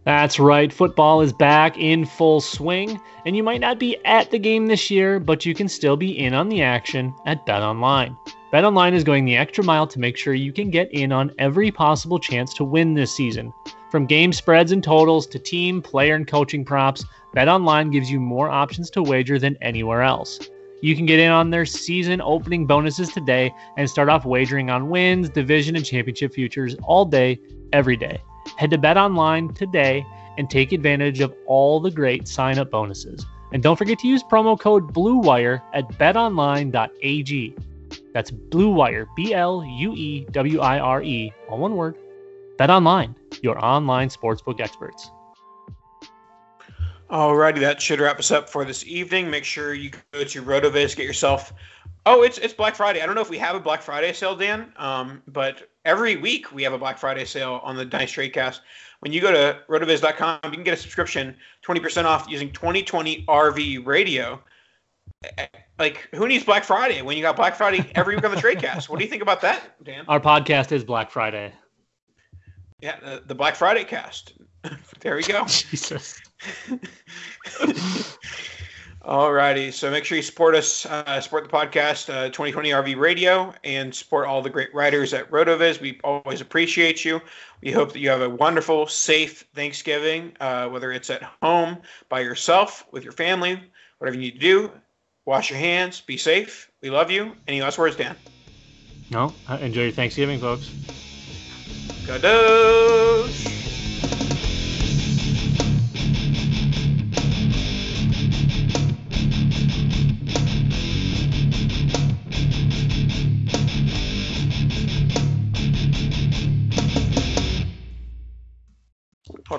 That's 0.04 0.40
right, 0.40 0.72
football 0.72 1.20
is 1.20 1.32
back 1.32 1.78
in 1.78 2.04
full 2.04 2.40
swing, 2.40 3.00
and 3.24 3.36
you 3.36 3.44
might 3.44 3.60
not 3.60 3.78
be 3.78 3.96
at 4.04 4.32
the 4.32 4.40
game 4.40 4.66
this 4.66 4.90
year, 4.90 5.20
but 5.20 5.46
you 5.46 5.54
can 5.54 5.68
still 5.68 5.96
be 5.96 6.18
in 6.18 6.34
on 6.34 6.48
the 6.48 6.62
action 6.62 7.14
at 7.24 7.46
Bet 7.46 7.62
Online. 7.62 8.16
BetOnline 8.52 8.92
is 8.92 9.04
going 9.04 9.24
the 9.24 9.36
extra 9.36 9.62
mile 9.62 9.86
to 9.86 10.00
make 10.00 10.16
sure 10.16 10.34
you 10.34 10.52
can 10.52 10.68
get 10.68 10.92
in 10.92 11.12
on 11.12 11.30
every 11.38 11.70
possible 11.70 12.18
chance 12.18 12.52
to 12.54 12.64
win 12.64 12.94
this 12.94 13.14
season. 13.14 13.52
From 13.92 14.04
game 14.04 14.32
spreads 14.32 14.72
and 14.72 14.82
totals 14.82 15.28
to 15.28 15.38
team, 15.38 15.80
player, 15.80 16.16
and 16.16 16.26
coaching 16.26 16.64
props, 16.64 17.04
BetOnline 17.36 17.92
gives 17.92 18.10
you 18.10 18.18
more 18.18 18.50
options 18.50 18.90
to 18.90 19.02
wager 19.02 19.38
than 19.38 19.56
anywhere 19.62 20.02
else. 20.02 20.40
You 20.82 20.96
can 20.96 21.06
get 21.06 21.20
in 21.20 21.30
on 21.30 21.50
their 21.50 21.64
season 21.64 22.20
opening 22.20 22.66
bonuses 22.66 23.12
today 23.12 23.54
and 23.76 23.88
start 23.88 24.08
off 24.08 24.24
wagering 24.24 24.68
on 24.68 24.90
wins, 24.90 25.30
division, 25.30 25.76
and 25.76 25.84
championship 25.84 26.34
futures 26.34 26.74
all 26.82 27.04
day, 27.04 27.38
every 27.72 27.96
day. 27.96 28.20
Head 28.56 28.72
to 28.72 28.78
BetOnline 28.78 29.54
today 29.54 30.04
and 30.38 30.50
take 30.50 30.72
advantage 30.72 31.20
of 31.20 31.32
all 31.46 31.78
the 31.78 31.90
great 31.90 32.26
sign 32.26 32.58
up 32.58 32.72
bonuses. 32.72 33.24
And 33.52 33.62
don't 33.62 33.76
forget 33.76 34.00
to 34.00 34.08
use 34.08 34.24
promo 34.24 34.58
code 34.58 34.92
BLUEWIRE 34.92 35.62
at 35.72 35.88
betonline.ag. 35.90 37.56
That's 38.12 38.30
Blue 38.32 38.70
Wire, 38.70 39.06
B 39.14 39.34
L 39.34 39.64
U 39.64 39.92
E 39.94 40.26
W 40.32 40.60
I 40.60 40.80
R 40.80 41.00
E, 41.04 41.32
all 41.48 41.58
one 41.58 41.76
word. 41.76 41.96
Bet 42.58 42.70
online, 42.70 43.14
your 43.40 43.64
online 43.64 44.08
sportsbook 44.08 44.60
experts. 44.60 45.12
Alrighty, 47.12 47.60
that 47.60 47.80
should 47.80 48.00
wrap 48.00 48.18
us 48.18 48.30
up 48.30 48.48
for 48.48 48.64
this 48.64 48.86
evening. 48.86 49.30
Make 49.30 49.44
sure 49.44 49.74
you 49.74 49.90
go 50.12 50.24
to 50.24 50.42
Rotoviz, 50.42 50.96
get 50.96 51.04
yourself. 51.04 51.52
Oh, 52.06 52.22
it's 52.22 52.38
it's 52.38 52.54
Black 52.54 52.74
Friday. 52.74 53.02
I 53.02 53.06
don't 53.06 53.14
know 53.14 53.20
if 53.20 53.30
we 53.30 53.38
have 53.38 53.54
a 53.54 53.60
Black 53.60 53.82
Friday 53.82 54.12
sale, 54.12 54.34
Dan, 54.34 54.72
um, 54.76 55.22
but 55.28 55.70
every 55.84 56.16
week 56.16 56.52
we 56.52 56.62
have 56.62 56.72
a 56.72 56.78
Black 56.78 56.98
Friday 56.98 57.24
sale 57.24 57.60
on 57.62 57.76
the 57.76 57.84
Dice 57.84 58.12
Tradecast. 58.12 58.60
When 59.00 59.12
you 59.12 59.20
go 59.20 59.30
to 59.30 59.60
rotoviz.com, 59.68 60.40
you 60.44 60.50
can 60.52 60.62
get 60.62 60.74
a 60.74 60.76
subscription, 60.76 61.36
20% 61.64 62.04
off 62.04 62.28
using 62.28 62.50
2020 62.52 63.24
RV 63.26 63.86
radio 63.86 64.40
like 65.78 66.08
who 66.14 66.28
needs 66.28 66.44
Black 66.44 66.64
Friday 66.64 67.02
when 67.02 67.16
you 67.16 67.22
got 67.22 67.36
Black 67.36 67.54
Friday 67.54 67.90
every 67.94 68.14
week 68.14 68.24
on 68.24 68.30
the 68.30 68.36
Tradecast? 68.36 68.88
What 68.88 68.98
do 68.98 69.04
you 69.04 69.10
think 69.10 69.22
about 69.22 69.40
that, 69.42 69.82
Dan? 69.82 70.04
Our 70.08 70.20
podcast 70.20 70.72
is 70.72 70.84
Black 70.84 71.10
Friday. 71.10 71.52
Yeah, 72.80 72.98
the, 73.00 73.22
the 73.26 73.34
Black 73.34 73.54
Friday 73.54 73.84
cast. 73.84 74.34
there 75.00 75.16
we 75.16 75.22
go. 75.22 75.44
Jesus. 75.46 76.20
Alrighty, 79.02 79.72
so 79.72 79.90
make 79.90 80.04
sure 80.04 80.14
you 80.14 80.22
support 80.22 80.54
us, 80.54 80.86
uh, 80.86 81.20
support 81.20 81.42
the 81.42 81.50
podcast, 81.50 82.08
uh, 82.08 82.28
2020 82.28 82.70
RV 82.70 82.96
Radio, 82.96 83.52
and 83.64 83.92
support 83.92 84.28
all 84.28 84.42
the 84.42 84.50
great 84.50 84.72
writers 84.72 85.12
at 85.12 85.28
Rotoviz. 85.28 85.80
We 85.80 85.98
always 86.04 86.40
appreciate 86.40 87.04
you. 87.04 87.20
We 87.62 87.72
hope 87.72 87.92
that 87.92 87.98
you 87.98 88.10
have 88.10 88.22
a 88.22 88.30
wonderful, 88.30 88.86
safe 88.86 89.44
Thanksgiving, 89.56 90.36
uh, 90.38 90.68
whether 90.68 90.92
it's 90.92 91.10
at 91.10 91.24
home, 91.42 91.78
by 92.08 92.20
yourself, 92.20 92.86
with 92.92 93.02
your 93.02 93.12
family, 93.12 93.60
whatever 93.98 94.16
you 94.16 94.22
need 94.22 94.34
to 94.34 94.38
do. 94.38 94.70
Wash 95.24 95.50
your 95.50 95.58
hands. 95.58 96.00
Be 96.00 96.16
safe. 96.16 96.70
We 96.80 96.90
love 96.90 97.10
you. 97.10 97.34
Any 97.48 97.60
last 97.60 97.78
words, 97.78 97.96
Dan? 97.96 98.14
No. 99.10 99.34
Enjoy 99.60 99.82
your 99.82 99.92
Thanksgiving, 99.92 100.38
folks. 100.38 100.68
Kadosh. 102.06 103.61